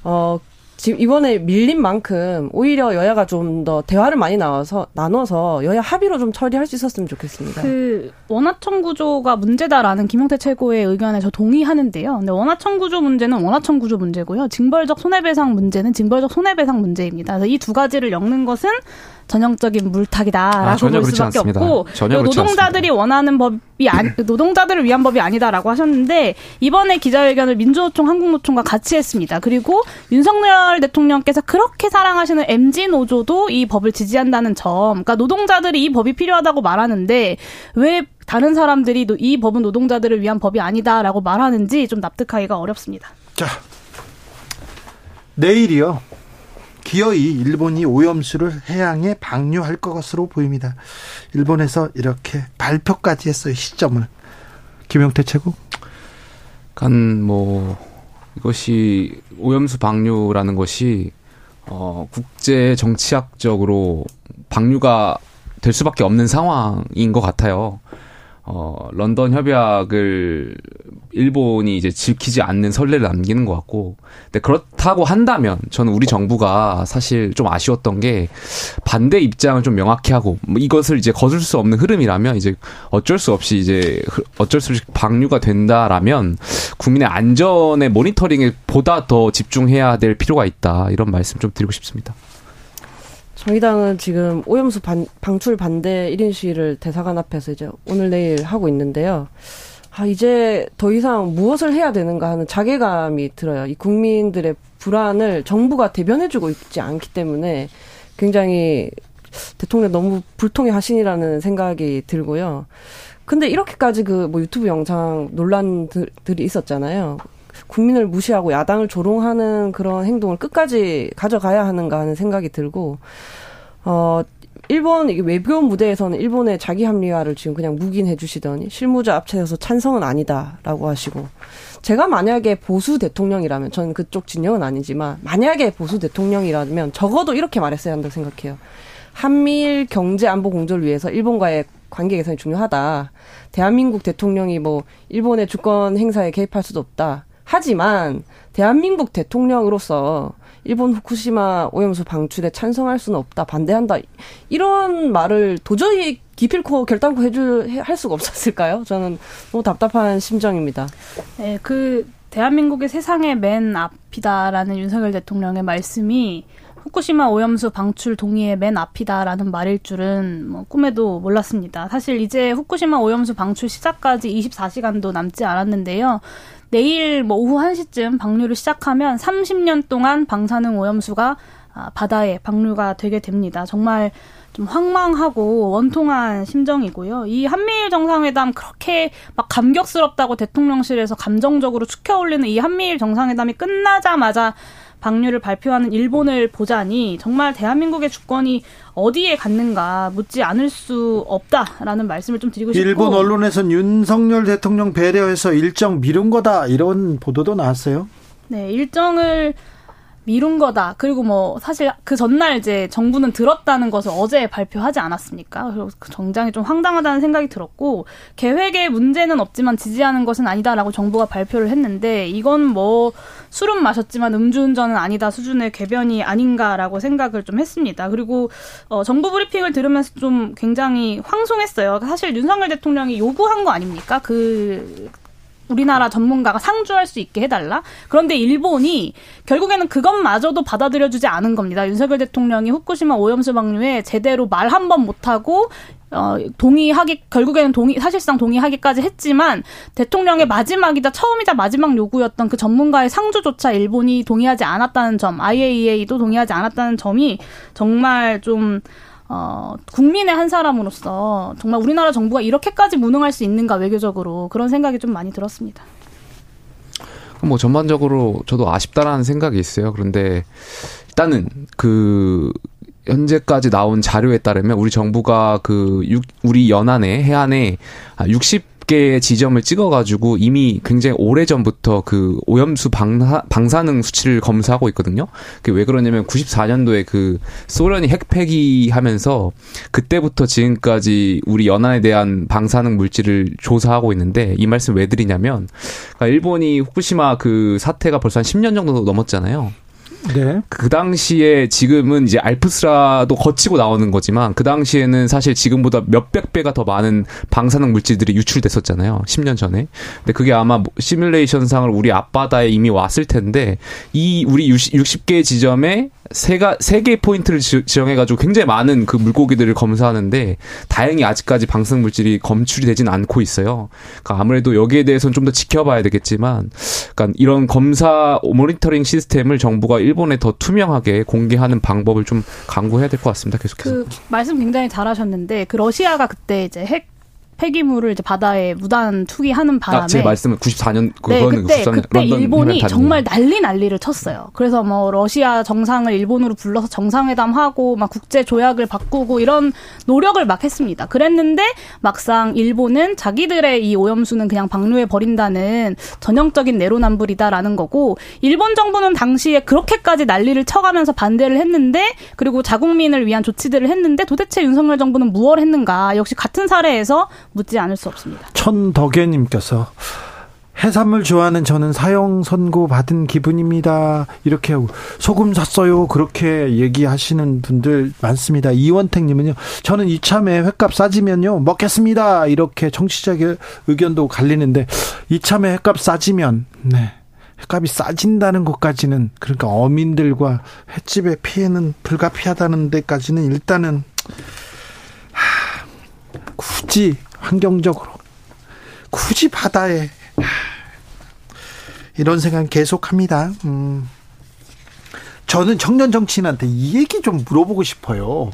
[0.04, 0.38] 어
[0.76, 6.32] 지금 이번에 밀린 만큼 오히려 여야가 좀 더 대화를 많이 나와서 나눠서 여야 합의로 좀
[6.32, 7.62] 처리할 수 있었으면 좋겠습니다.
[7.62, 12.18] 그 원하청 구조가 문제다라는 김용태 최고의 의견에 저 동의하는데요.
[12.18, 14.48] 근데 원하청 구조 문제는 원하청 구조 문제고요.
[14.48, 17.38] 징벌적 손해배상 문제는 징벌적 손해배상 문제입니다.
[17.38, 18.68] 그래서 이 두 가지를 엮는 것은
[19.26, 21.60] 전형적인 물타기다라고 아, 볼 수밖에 않습니다.
[21.60, 22.94] 없고 노동자들이 않습니다.
[22.94, 29.40] 원하는 법이 아니, 노동자들을 위한 법이 아니다라고 하셨는데 이번에 기자회견을 민주노총 한국노총과 같이 했습니다.
[29.40, 29.82] 그리고
[30.12, 36.60] 윤석열 대통령께서 그렇게 사랑하시는 MG 노조도 이 법을 지지한다는 점, 그러니까 노동자들이 이 법이 필요하다고
[36.62, 37.36] 말하는데
[37.74, 43.08] 왜 다른 사람들이 이 법은 노동자들을 위한 법이 아니다라고 말하는지 좀 납득하기가 어렵습니다.
[43.34, 43.46] 자,
[45.34, 46.00] 내일이요.
[46.84, 50.76] 기어이 일본이 오염수를 해양에 방류할 것으로 보입니다.
[51.32, 53.54] 일본에서 이렇게 발표까지 했어요.
[53.54, 54.06] 시점을.
[54.88, 55.54] 김용태 최고.
[56.74, 56.92] 간
[57.22, 57.76] 뭐
[58.36, 61.12] 이것이 오염수 방류라는 것이
[61.66, 64.04] 어 국제 정치학적으로
[64.50, 65.16] 방류가
[65.60, 67.80] 될 수밖에 없는 상황인 것 같아요.
[68.46, 70.56] 어, 런던 협약을
[71.12, 77.32] 일본이 이제 지키지 않는 선례를 남기는 것 같고, 근데 그렇다고 한다면 저는 우리 정부가 사실
[77.32, 78.28] 좀 아쉬웠던 게
[78.84, 82.54] 반대 입장을 좀 명확히 하고 뭐 이것을 이제 거둘 수 없는 흐름이라면 이제
[82.90, 84.02] 어쩔 수 없이 이제
[84.36, 86.36] 어쩔 수 없이 방류가 된다라면
[86.76, 92.14] 국민의 안전의 모니터링에 보다 더 집중해야 될 필요가 있다 이런 말씀 좀 드리고 싶습니다.
[93.34, 99.28] 정의당은 지금 오염수 반, 방출 반대 1인 시위를 대사관 앞에서 이제 오늘 내일 하고 있는데요.
[99.96, 103.66] 아, 이제 더 이상 무엇을 해야 되는가 하는 자괴감이 들어요.
[103.66, 107.68] 이 국민들의 불안을 정부가 대변해주고 있지 않기 때문에
[108.16, 108.90] 굉장히
[109.58, 112.66] 대통령 너무 불통의 하신이라는 생각이 들고요.
[113.24, 117.18] 근데 이렇게까지 그 뭐 유튜브 영상 논란들이 있었잖아요.
[117.74, 122.98] 국민을 무시하고 야당을 조롱하는 그런 행동을 끝까지 가져가야 하는가 하는 생각이 들고
[123.84, 124.22] 어
[124.68, 131.26] 일본 외교 무대에서는 일본의 자기 합리화를 지금 그냥 묵인해 주시더니 실무자 앞에서 찬성은 아니다라고 하시고
[131.82, 138.12] 제가 만약에 보수 대통령이라면 저는 그쪽 진영은 아니지만 만약에 보수 대통령이라면 적어도 이렇게 말했어야 한다고
[138.12, 138.56] 생각해요.
[139.12, 143.10] 한미일 경제 안보 공조를 위해서 일본과의 관계 개선이 중요하다.
[143.52, 147.26] 대한민국 대통령이 뭐 일본의 주권 행사에 개입할 수도 없다.
[147.44, 150.32] 하지만 대한민국 대통령으로서
[150.64, 153.96] 일본 후쿠시마 오염수 방출에 찬성할 수는 없다, 반대한다
[154.48, 158.82] 이런 말을 도저히 기필코 결단코 해줄 할 수가 없었을까요?
[158.84, 159.18] 저는
[159.52, 160.88] 너무 답답한 심정입니다.
[161.36, 166.44] 네, 그 대한민국의 세상의 맨 앞이다라는 윤석열 대통령의 말씀이
[166.84, 171.88] 후쿠시마 오염수 방출 동의의 맨 앞이다라는 말일 줄은 뭐 꿈에도 몰랐습니다.
[171.88, 176.20] 사실 이제 후쿠시마 오염수 방출 시작까지 24시간도 남지 않았는데요.
[176.74, 181.36] 내일 뭐 오후 1시쯤 방류를 시작하면 30년 동안 방사능 오염수가
[181.72, 183.64] 아, 바다에 방류가 되게 됩니다.
[183.64, 184.10] 정말
[184.52, 187.26] 좀 황망하고 원통한 심정이고요.
[187.26, 194.54] 이 한미일 정상회담 그렇게 막 감격스럽다고 대통령실에서 감정적으로 축혀 올리는 이 한미일 정상회담이 끝나자마자
[195.04, 198.62] 방류를 발표하는 일본을 보자니 정말 대한민국의 주권이
[198.94, 205.52] 어디에 갔는가 묻지 않을 수 없다라는 말씀을 좀 드리고 싶고 일본 언론에선 윤석열 대통령 배려해서
[205.52, 208.08] 일정 미룬 거다 이런 보도도 나왔어요.
[208.48, 209.52] 네, 일정을
[210.24, 210.94] 미룬 거다.
[210.98, 215.70] 그리고 뭐 사실 그 전날 이제 정부는 들었다는 것을 어제 발표하지 않았습니까?
[215.72, 218.06] 그리고 그 정장이 좀 황당하다는 생각이 들었고
[218.36, 223.12] 계획에 문제는 없지만 지지하는 것은 아니다라고 정부가 발표를 했는데 이건 뭐
[223.50, 228.08] 술은 마셨지만 음주운전은 아니다 수준의 궤변이 아닌가라고 생각을 좀 했습니다.
[228.08, 228.50] 그리고
[228.88, 232.00] 어 정부 브리핑을 들으면서 좀 굉장히 황송했어요.
[232.00, 234.20] 사실 윤석열 대통령이 요구한 거 아닙니까?
[234.22, 235.10] 그
[235.68, 237.82] 우리나라 전문가가 상주할 수 있게 해달라.
[238.08, 239.14] 그런데 일본이
[239.46, 241.86] 결국에는 그것마저도 받아들여주지 않은 겁니다.
[241.88, 245.68] 윤석열 대통령이 후쿠시마 오염수 방류에 제대로 말 한 번 못하고
[246.10, 249.64] 어, 동의하기, 결국에는 동의, 사실상 동의하기까지 했지만,
[249.96, 256.98] 대통령의 마지막이자 처음이자 마지막 요구였던 그 전문가의 상주조차 일본이 동의하지 않았다는 점, IAEA도 동의하지 않았다는
[256.98, 257.38] 점이
[257.72, 258.80] 정말 좀,
[259.28, 265.12] 어, 국민의 한 사람으로서 정말 우리나라 정부가 이렇게까지 무능할 수 있는가 외교적으로 그런 생각이 좀
[265.12, 265.82] 많이 들었습니다.
[267.42, 269.92] 뭐 전반적으로 저도 아쉽다라는 생각이 있어요.
[269.92, 270.44] 그런데
[271.08, 272.52] 일단은 그
[273.06, 277.76] 현재까지 나온 자료에 따르면 우리 정부가 그 육, 우리 연안에 해안에
[278.26, 285.26] 60 개의 지점을 찍어가지고 이미 굉장히 오래 전부터 그 오염수 방사, 방사능 수치를 검사하고 있거든요.
[285.62, 289.52] 그게 왜 그러냐면 94년도에 그 소련이 핵 폐기 하면서
[289.90, 295.68] 그때부터 지금까지 우리 연안에 대한 방사능 물질을 조사하고 있는데 이 말씀 왜 드리냐면
[296.16, 299.72] 그러니까 일본이 후쿠시마 그 사태가 벌써 한 10년 정도 넘었잖아요.
[300.32, 300.60] 네.
[300.68, 306.84] 그 당시에 지금은 이제 알프스라도 거치고 나오는 거지만 그 당시에는 사실 지금보다 몇백 배가 더
[306.84, 309.22] 많은 방사능 물질들이 유출됐었잖아요.
[309.26, 309.86] 10년 전에.
[310.18, 313.78] 근데 그게 아마 뭐 시뮬레이션상을 우리 앞바다에 이미 왔을 텐데
[314.12, 320.56] 이 우리 60개 지점에 세가 세 개의 포인트를 지정해 가지고 굉장히 많은 그 물고기들을 검사하는데
[320.88, 323.88] 다행히 아직까지 방사능 물질이 검출이 되진 않고 있어요.
[324.22, 326.70] 그러니까 아무래도 여기에 대해서는 좀 더 지켜봐야 되겠지만,
[327.14, 333.30] 그러니까 이런 검사 모니터링 시스템을 정부가 일본에 더 투명하게 공개하는 방법을 좀 강구해야 될 것
[333.30, 333.58] 같습니다.
[333.58, 333.90] 계속해서.
[333.90, 337.08] 그 말씀 굉장히 잘하셨는데 그 러시아가 그때 이제 핵
[337.56, 343.24] 폐기물을 이제 바다에 무단 투기하는 바람에 아, 제 말씀은 94년 네, 그때 그때 일본이 정말
[343.24, 344.48] 난리 난리를 쳤어요.
[344.52, 349.72] 그래서 뭐 러시아 정상을 일본으로 불러서 정상회담하고 막 국제 조약을 바꾸고 이런
[350.06, 351.06] 노력을 막 했습니다.
[351.06, 351.62] 그랬는데
[352.00, 360.26] 막상 일본은 자기들의 이 오염수는 그냥 방류해 버린다는 전형적인 내로남불이다라는 거고 일본 정부는 당시에 그렇게까지
[360.26, 362.04] 난리를 쳐가면서 반대를 했는데
[362.36, 366.16] 그리고 자국민을 위한 조치들을 했는데 도대체 윤석열 정부는 무엇을 했는가?
[366.16, 368.46] 역시 같은 사례에서 묻지 않을 수 없습니다.
[368.52, 369.90] 천덕예님께서
[370.82, 374.26] 해산물 좋아하는 저는 사형 선고 받은 기분입니다.
[374.42, 374.88] 이렇게 하고
[375.18, 376.08] 소금 샀어요.
[376.08, 378.72] 그렇게 얘기하시는 분들 많습니다.
[378.72, 379.54] 이원택 님은요.
[379.84, 382.48] 저는 이참에 횟값 싸지면요 먹겠습니다.
[382.48, 383.38] 이렇게 정치적
[383.86, 384.86] 의견도 갈리는데
[385.30, 387.12] 이참에 횟값 싸지면 네.
[387.60, 394.04] 횟값이 싸진다는 것까지는 그러니까 어민들과 횟집의 피해는 불가피하다는 데까지는 일단은
[395.32, 395.86] 하,
[396.56, 398.12] 굳이 환경적으로
[399.10, 400.10] 굳이 바다에
[402.16, 403.52] 이런 생각 계속합니다.
[403.64, 404.08] 음.
[405.46, 408.50] 저는 청년 정치인한테 이 얘기 좀 물어보고 싶어요.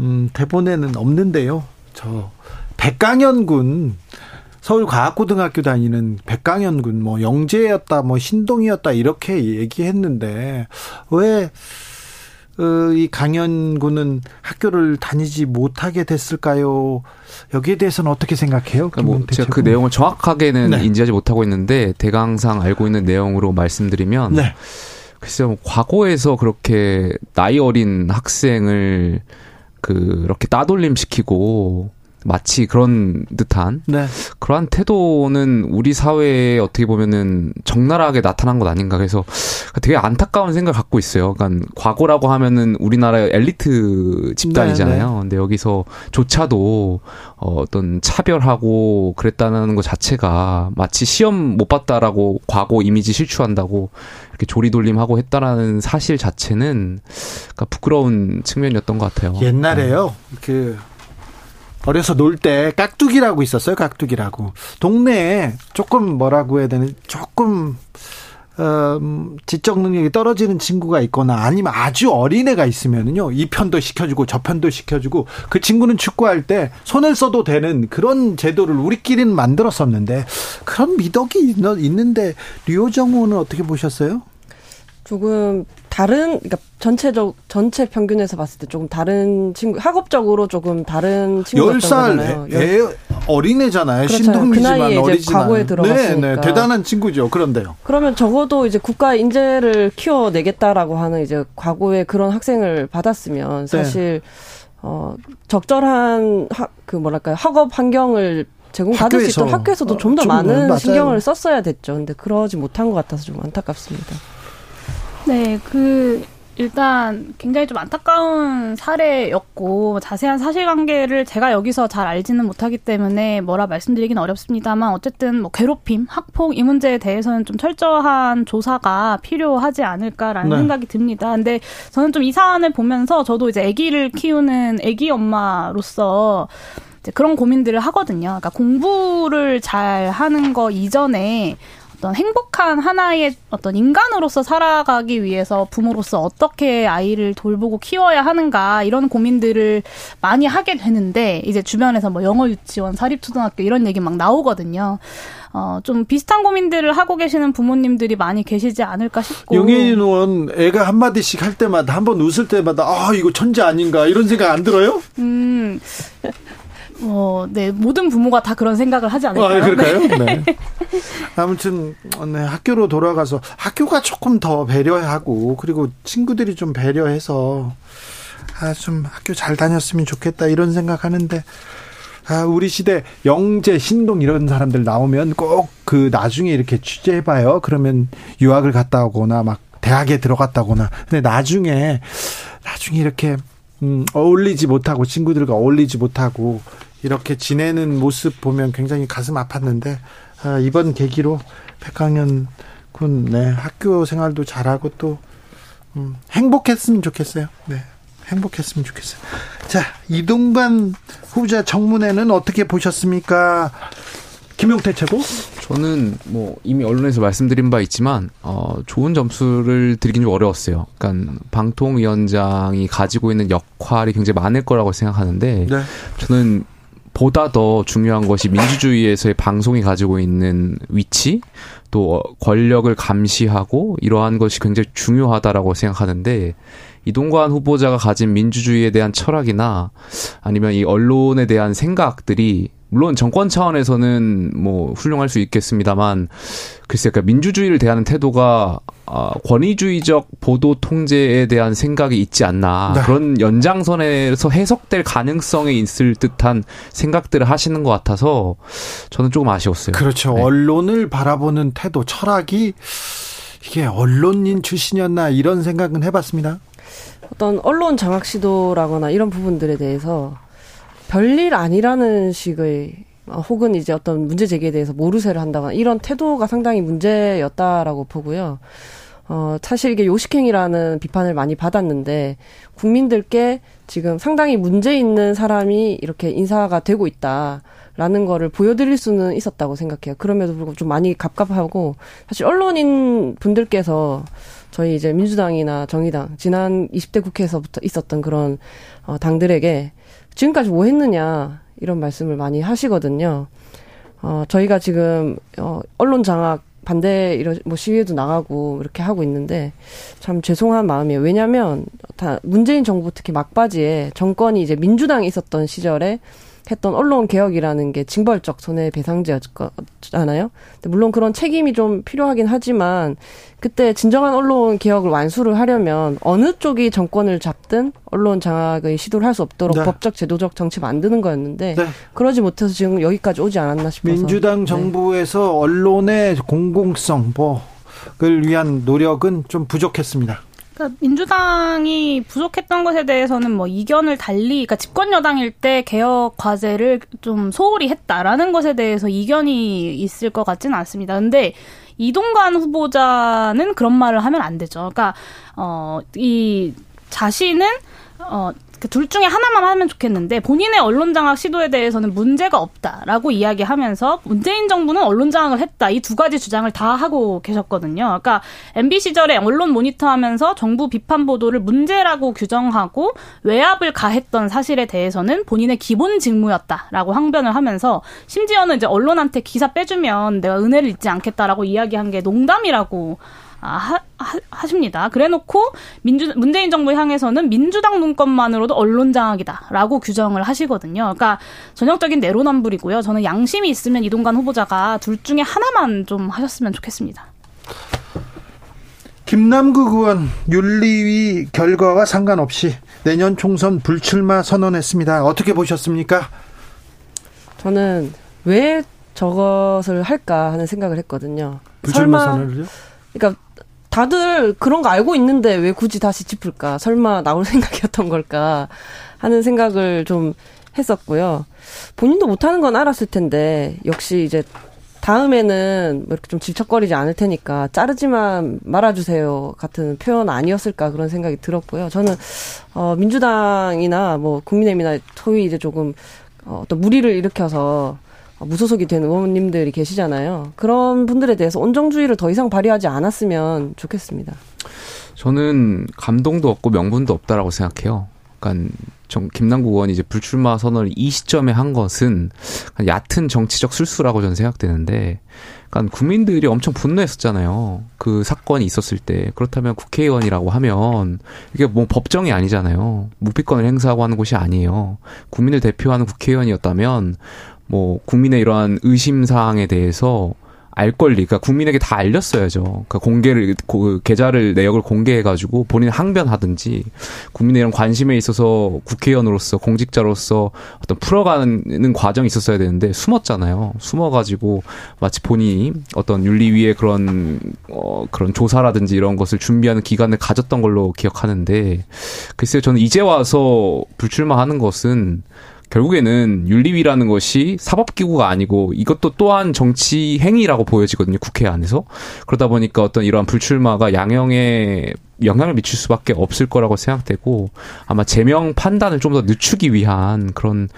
[0.00, 1.64] 음, 대본에는 없는데요.
[1.94, 2.30] 저
[2.76, 3.96] 백강현 군
[4.60, 10.66] 서울과학고등학교 다니는 백강현 군 뭐 영재였다 뭐 신동이었다 이렇게 얘기했는데
[11.10, 11.50] 왜 어,
[12.94, 17.02] 이 강연군은 학교를 다니지 못하게 됐을까요?
[17.54, 18.90] 여기에 대해서는 어떻게 생각해요?
[18.90, 20.84] 그러니까 뭐 제가 그 내용을 정확하게는 네.
[20.84, 24.54] 인지하지 못하고 있는데 대강상 알고 있는 내용으로 말씀드리면 네.
[25.20, 29.20] 글쎄요 뭐 과거에서 그렇게 나이 어린 학생을
[29.80, 31.90] 그렇게 따돌림 시키고
[32.24, 34.06] 마치 그런 듯한 네.
[34.38, 39.24] 그러한 태도는 우리 사회에 어떻게 보면은 적나라하게 나타난 것 아닌가 그래서
[39.80, 41.34] 되게 안타까운 생각을 갖고 있어요.
[41.34, 45.08] 그러니까 과거라고 하면은 우리나라의 엘리트 집단이잖아요.
[45.08, 45.20] 네, 네.
[45.20, 47.00] 근데 여기서 조차도
[47.36, 53.90] 어떤 차별하고 그랬다는 것 자체가 마치 시험 못 봤다라고 과거 이미지 실추한다고
[54.30, 59.38] 이렇게 조리돌림하고 했다라는 사실 자체는 그러니까 부끄러운 측면이었던 것 같아요.
[59.40, 60.14] 옛날에요.
[60.30, 60.36] 네.
[60.40, 60.78] 그
[61.86, 63.76] 어려서 놀 때 깍두기라고 있었어요.
[63.76, 64.52] 깍두기라고.
[64.80, 67.76] 동네에 조금 뭐라고 해야 되는 조금
[68.58, 74.42] 어, 음, 지적 능력이 떨어지는 친구가 있거나 아니면 아주 어린애가 있으면은요, 이 편도 시켜주고 저
[74.42, 80.26] 편도 시켜주고 그 친구는 축구할 때 손을 써도 되는 그런 제도를 우리끼리는 만들었었는데
[80.64, 82.34] 그런 미덕이 있 는데
[82.66, 84.22] 류호정호는 어떻게 보셨어요?
[85.10, 91.80] 조금 다른 그러니까 전체적 전체 평균에서 봤을 때 조금 다른 친구 학업적으로 조금 다른 친구였던
[91.80, 92.46] 10살 거잖아요.
[92.52, 92.78] 애
[93.26, 94.06] 어린애잖아요.
[94.06, 94.22] 그렇죠.
[94.22, 95.42] 신동이지만 그 어리지만.
[95.42, 96.14] 과거에 들어갔으니까.
[96.14, 96.40] 네, 네.
[96.40, 97.28] 대단한 친구죠.
[97.28, 97.74] 그런데요.
[97.82, 103.66] 그러면 적어도 이제 국가 인재를 키워내겠다라고 하는 이제 과거에 그런 학생을 받았으면 네.
[103.66, 104.20] 사실
[104.80, 105.16] 어
[105.48, 109.56] 적절한 학, 그 뭐랄까요 학업 환경을 제공받을 수 학교에서.
[109.56, 110.78] 학교에서도 좀더 어, 좀, 많은 맞아요.
[110.78, 111.94] 신경을 썼어야 됐죠.
[111.94, 114.14] 근데 그러지 못한 것 같아서 좀 안타깝습니다.
[115.26, 116.24] 네, 그
[116.56, 124.18] 일단 굉장히 좀 안타까운 사례였고 자세한 사실관계를 제가 여기서 잘 알지는 못하기 때문에 뭐라 말씀드리긴
[124.18, 130.56] 어렵습니다만 어쨌든 뭐 괴롭힘, 학폭 이 문제에 대해서는 좀 철저한 조사가 필요하지 않을까라는 네.
[130.58, 131.30] 생각이 듭니다.
[131.30, 131.60] 근데
[131.92, 136.48] 저는 좀 이 사안을 보면서 저도 이제 아기를 키우는 아기 엄마로서
[137.00, 138.28] 이제 그런 고민들을 하거든요.
[138.28, 141.56] 그러니까 공부를 잘 하는 거 이전에
[142.00, 149.82] 어떤 행복한 하나의 어떤 인간으로서 살아가기 위해서 부모로서 어떻게 아이를 돌보고 키워야 하는가 이런 고민들을
[150.22, 154.98] 많이 하게 되는데 이제 주변에서 뭐 영어 유치원, 사립초등학교 이런 얘기 막 나오거든요.
[155.52, 159.54] 어, 좀 비슷한 고민들을 하고 계시는 부모님들이 많이 계시지 않을까 싶고.
[159.56, 164.26] 용혜인 의원 애가 한마디씩 할 때마다 한 번 웃을 때마다 아 이거 천재 아닌가 이런
[164.26, 165.02] 생각 안 들어요?
[165.18, 165.78] 음,
[167.02, 169.60] 어, 네, 모든 부모가 다 그런 생각을 하지 아, 않을까요?
[169.76, 170.24] 그럴까요?
[170.24, 170.44] 네.
[171.36, 171.94] 아무튼
[172.32, 177.72] 네, 학교로 돌아가서 학교가 조금 더 배려하고 그리고 친구들이 좀 배려해서
[178.60, 181.42] 아 좀 학교 잘 다녔으면 좋겠다 이런 생각하는데
[182.28, 187.58] 아 우리 시대 영재 신동 이런 사람들 나오면 꼭 그 나중에 이렇게 취재해봐요.
[187.64, 188.06] 그러면
[188.40, 192.00] 유학을 갔다 오거나 막 대학에 들어갔다거나 근데 나중에
[192.62, 193.36] 나중에 이렇게
[193.82, 196.60] 음, 어울리지 못하고 친구들과 어울리지 못하고
[197.02, 199.98] 이렇게 지내는 모습 보면 굉장히 가슴 아팠는데
[200.42, 201.40] 아, 이번 계기로
[201.80, 202.48] 백강현
[202.92, 205.18] 군 네, 학교 생활도 잘하고 또
[205.96, 207.48] 음, 행복했으면 좋겠어요.
[207.66, 207.82] 네.
[208.28, 209.20] 행복했으면 좋겠어요.
[209.66, 210.94] 자, 이동관
[211.24, 213.72] 후보자 정문회는 어떻게 보셨습니까?
[214.56, 215.20] 김용태 최고?
[215.62, 220.86] 저는 뭐 이미 언론에서 말씀드린 바 있지만 어 좋은 점수를 드리긴 좀 어려웠어요.
[220.98, 225.82] 그러니까 방통위원장이 가지고 있는 역할이 굉장히 많을 거라고 생각하는데 네.
[226.18, 226.64] 저는
[227.12, 231.40] 보다 더 중요한 것이 민주주의에서의 방송이 가지고 있는 위치
[231.90, 236.54] 또 어, 권력을 감시하고 이러한 것이 굉장히 중요하다라고 생각하는데
[237.04, 239.90] 이동관 후보자가 가진 민주주의에 대한 철학이나
[240.40, 246.28] 아니면 이 언론에 대한 생각들이 물론 정권 차원에서는 뭐 훌륭할 수 있겠습니다만
[246.88, 253.02] 글쎄 그러니까 민주주의를 대하는 태도가 아, 권위주의적 보도 통제에 대한 생각이 있지 않나 네.
[253.02, 258.56] 그런 연장선에서 해석될 가능성이 있을 듯한 생각들을 하시는 것 같아서
[259.10, 259.92] 저는 조금 아쉬웠어요.
[259.94, 260.34] 그렇죠.
[260.34, 260.42] 네.
[260.42, 262.74] 언론을 바라보는 태도, 철학이
[263.66, 266.60] 이게 언론인 출신이었나 이런 생각은 해봤습니다.
[267.32, 270.36] 어떤 언론 장악 시도라거나 이런 부분들에 대해서
[271.10, 272.94] 별일 아니라는 식의
[273.26, 278.60] 어, 혹은 이제 어떤 문제 제기에 대해서 모르쇠를 한다거나 이런 태도가 상당히 문제였다라고 보고요.
[279.28, 282.36] 어, 사실 이게 요식행위라는 비판을 많이 받았는데
[282.76, 290.14] 국민들께 지금 상당히 문제 있는 사람이 이렇게 인사가 되고 있다라는 거를 보여드릴 수는 있었다고 생각해요.
[290.16, 291.96] 그럼에도 불구하고 좀 많이 갑갑하고
[292.28, 294.24] 사실 언론인 분들께서
[294.70, 298.58] 저희 이제 민주당이나 정의당 지난 20대 국회에서부터 있었던 그런
[299.06, 299.90] 어, 당들에게
[300.34, 303.46] 지금까지 뭐 했느냐 이런 말씀을 많이 하시거든요.
[304.22, 309.72] 어, 저희가 지금 어, 언론 장악 반대 이런 뭐 시위에도 나가고 이렇게 하고 있는데
[310.18, 311.20] 참 죄송한 마음이에요.
[311.20, 316.20] 왜냐하면 다 문재인 정부 특히 막바지에 정권이 이제 민주당이 있었던 시절에
[316.70, 320.50] 했던 언론 개혁이라는 게 징벌적 손해배상제였잖아요.
[320.84, 323.16] 물론 그런 책임이 좀 필요하긴 하지만
[323.58, 329.42] 그때 진정한 언론 개혁을 완수를 하려면 어느 쪽이 정권을 잡든 언론 장악의 시도를 할 수
[329.42, 329.84] 없도록 네.
[329.84, 331.86] 법적 제도적 정치 만드는 거였는데 네.
[332.14, 334.64] 그러지 못해서 지금 여기까지 오지 않았나 싶어서 민주당 네.
[334.66, 340.40] 정부에서 언론의 공공성 뭐를 위한 노력은 좀 부족했습니다.
[340.80, 347.52] 그러니까 민주당이 부족했던 것에 대해서는 뭐 이견을 달리, 그러니까 집권 여당일 때 개혁 과제를 좀
[347.52, 351.14] 소홀히 했다라는 것에 대해서 이견이 있을 것 같지는 않습니다.
[351.14, 351.52] 근데
[351.98, 354.90] 이동관 후보자는 그런 말을 하면 안 되죠.
[354.92, 355.14] 그러니까
[355.56, 356.72] 어 이
[357.10, 357.66] 자신은
[358.20, 358.52] 어.
[358.80, 365.02] 그둘 중에 하나만 하면 좋겠는데 본인의 언론 장악 시도에 대해서는 문제가 없다라고 이야기하면서 문재인 정부는
[365.02, 368.04] 언론 장악을 했다 이 두 가지 주장을 다 하고 계셨거든요.
[368.04, 368.42] 그러니까
[368.74, 373.12] MB 시절에 언론 모니터하면서 정부 비판 보도를 문제라고 규정하고
[373.44, 380.58] 외압을 가했던 사실에 대해서는 본인의 기본 직무였다라고 항변을 하면서 심지어는 이제 언론한테 기사 빼주면 내가
[380.58, 383.18] 은혜를 잊지 않겠다라고 이야기한 게 농담이라고
[383.60, 391.02] 하, 하, 십니다 그래놓고 민주 문재인 정부 향해서는 민주당 문건만으로도 언론 장악이다라고 규정을 하시거든요.
[391.02, 391.38] 그러니까
[391.74, 393.02] 전형적인 내로남불이고요.
[393.02, 397.26] 저는 양심이 있으면 이동관 후보자가 둘 중에 하나만 좀 하셨으면 좋겠습니다.
[399.26, 405.24] 김남국 의원 윤리위 결과와 상관없이 내년 총선 불출마 선언했습니다.
[405.24, 406.28] 어떻게 보셨습니까?
[407.58, 408.12] 저는
[408.44, 408.82] 왜
[409.14, 411.60] 저것을 할까 하는 생각을 했거든요.
[411.82, 412.64] 불출마 선언을요?
[413.12, 413.40] 그러니까
[413.90, 416.78] 다들 그런 거 알고 있는데 왜 굳이 다시 짚을까?
[416.78, 418.68] 설마 나올 생각이었던 걸까?
[419.18, 420.34] 하는 생각을 좀
[420.78, 421.44] 했었고요.
[421.96, 424.42] 본인도 못하는 건 알았을 텐데 역시 이제
[425.00, 431.88] 다음에는 뭐 이렇게 좀 질척거리지 않을 테니까 자르지만 말아주세요 같은 표현 아니었을까 그런 생각이 들었고요.
[431.88, 432.14] 저는
[432.74, 435.94] 어 민주당이나 뭐 국민의힘이나 소위 이제 조금
[436.44, 437.98] 어, 어떤 무리를 일으켜서
[438.40, 440.52] 무소속이 된 의원님들이 계시잖아요.
[440.56, 444.34] 그런 분들에 대해서 온정주의를 더 이상 발휘하지 않았으면 좋겠습니다.
[445.14, 448.08] 저는 감동도 없고 명분도 없다라고 생각해요.
[448.40, 448.74] 그러니까
[449.08, 452.30] 정, 김남국 의원이 이제 불출마 선언을 이 시점에 한 것은
[452.86, 455.20] 얕은 정치적 술수라고 저는 생각되는데,
[455.68, 457.82] 그러니까 국민들이 엄청 분노했었잖아요.
[457.98, 461.18] 그 사건이 있었을 때 그렇다면 국회의원이라고 하면
[461.54, 463.10] 이게 뭐 법정이 아니잖아요.
[463.18, 464.98] 묵비권을 행사하고 하는 곳이 아니에요.
[465.30, 467.16] 국민을 대표하는 국회의원이었다면
[467.70, 470.34] 뭐 국민의 이러한 의심 사항에 대해서
[470.72, 472.62] 알 권리, 그러니까 국민에게 다 알렸어야죠.
[472.62, 476.84] 그러니까 공개를 그 계좌를 내역을 공개해가지고 본인 항변하든지
[477.32, 480.52] 국민의 이런 관심에 있어서 국회의원으로서 공직자로서
[480.82, 483.74] 어떤 풀어가는 과정이 있었어야 되는데 숨었잖아요.
[483.78, 484.62] 숨어가지고
[485.00, 491.84] 마치 본인이 어떤 윤리위의 그런 어 그런 조사라든지 이런 것을 준비하는 기간을 가졌던 걸로 기억하는데
[492.36, 495.24] 글쎄요, 저는 이제 와서 불출마하는 것은
[495.70, 501.18] 결국에는 윤리위라는 것이 사법기구가 아니고 이것도 또한 정치 행위라고 보여지거든요.
[501.20, 501.84] 국회 안에서.
[502.26, 504.92] 그러다 보니까 어떤 이러한 불출마가 양형에
[505.22, 507.50] 영향을 미칠 수밖에 없을 거라고 생각되고
[507.86, 510.68] 아마 제명 판단을 좀 더 늦추기 위한 그런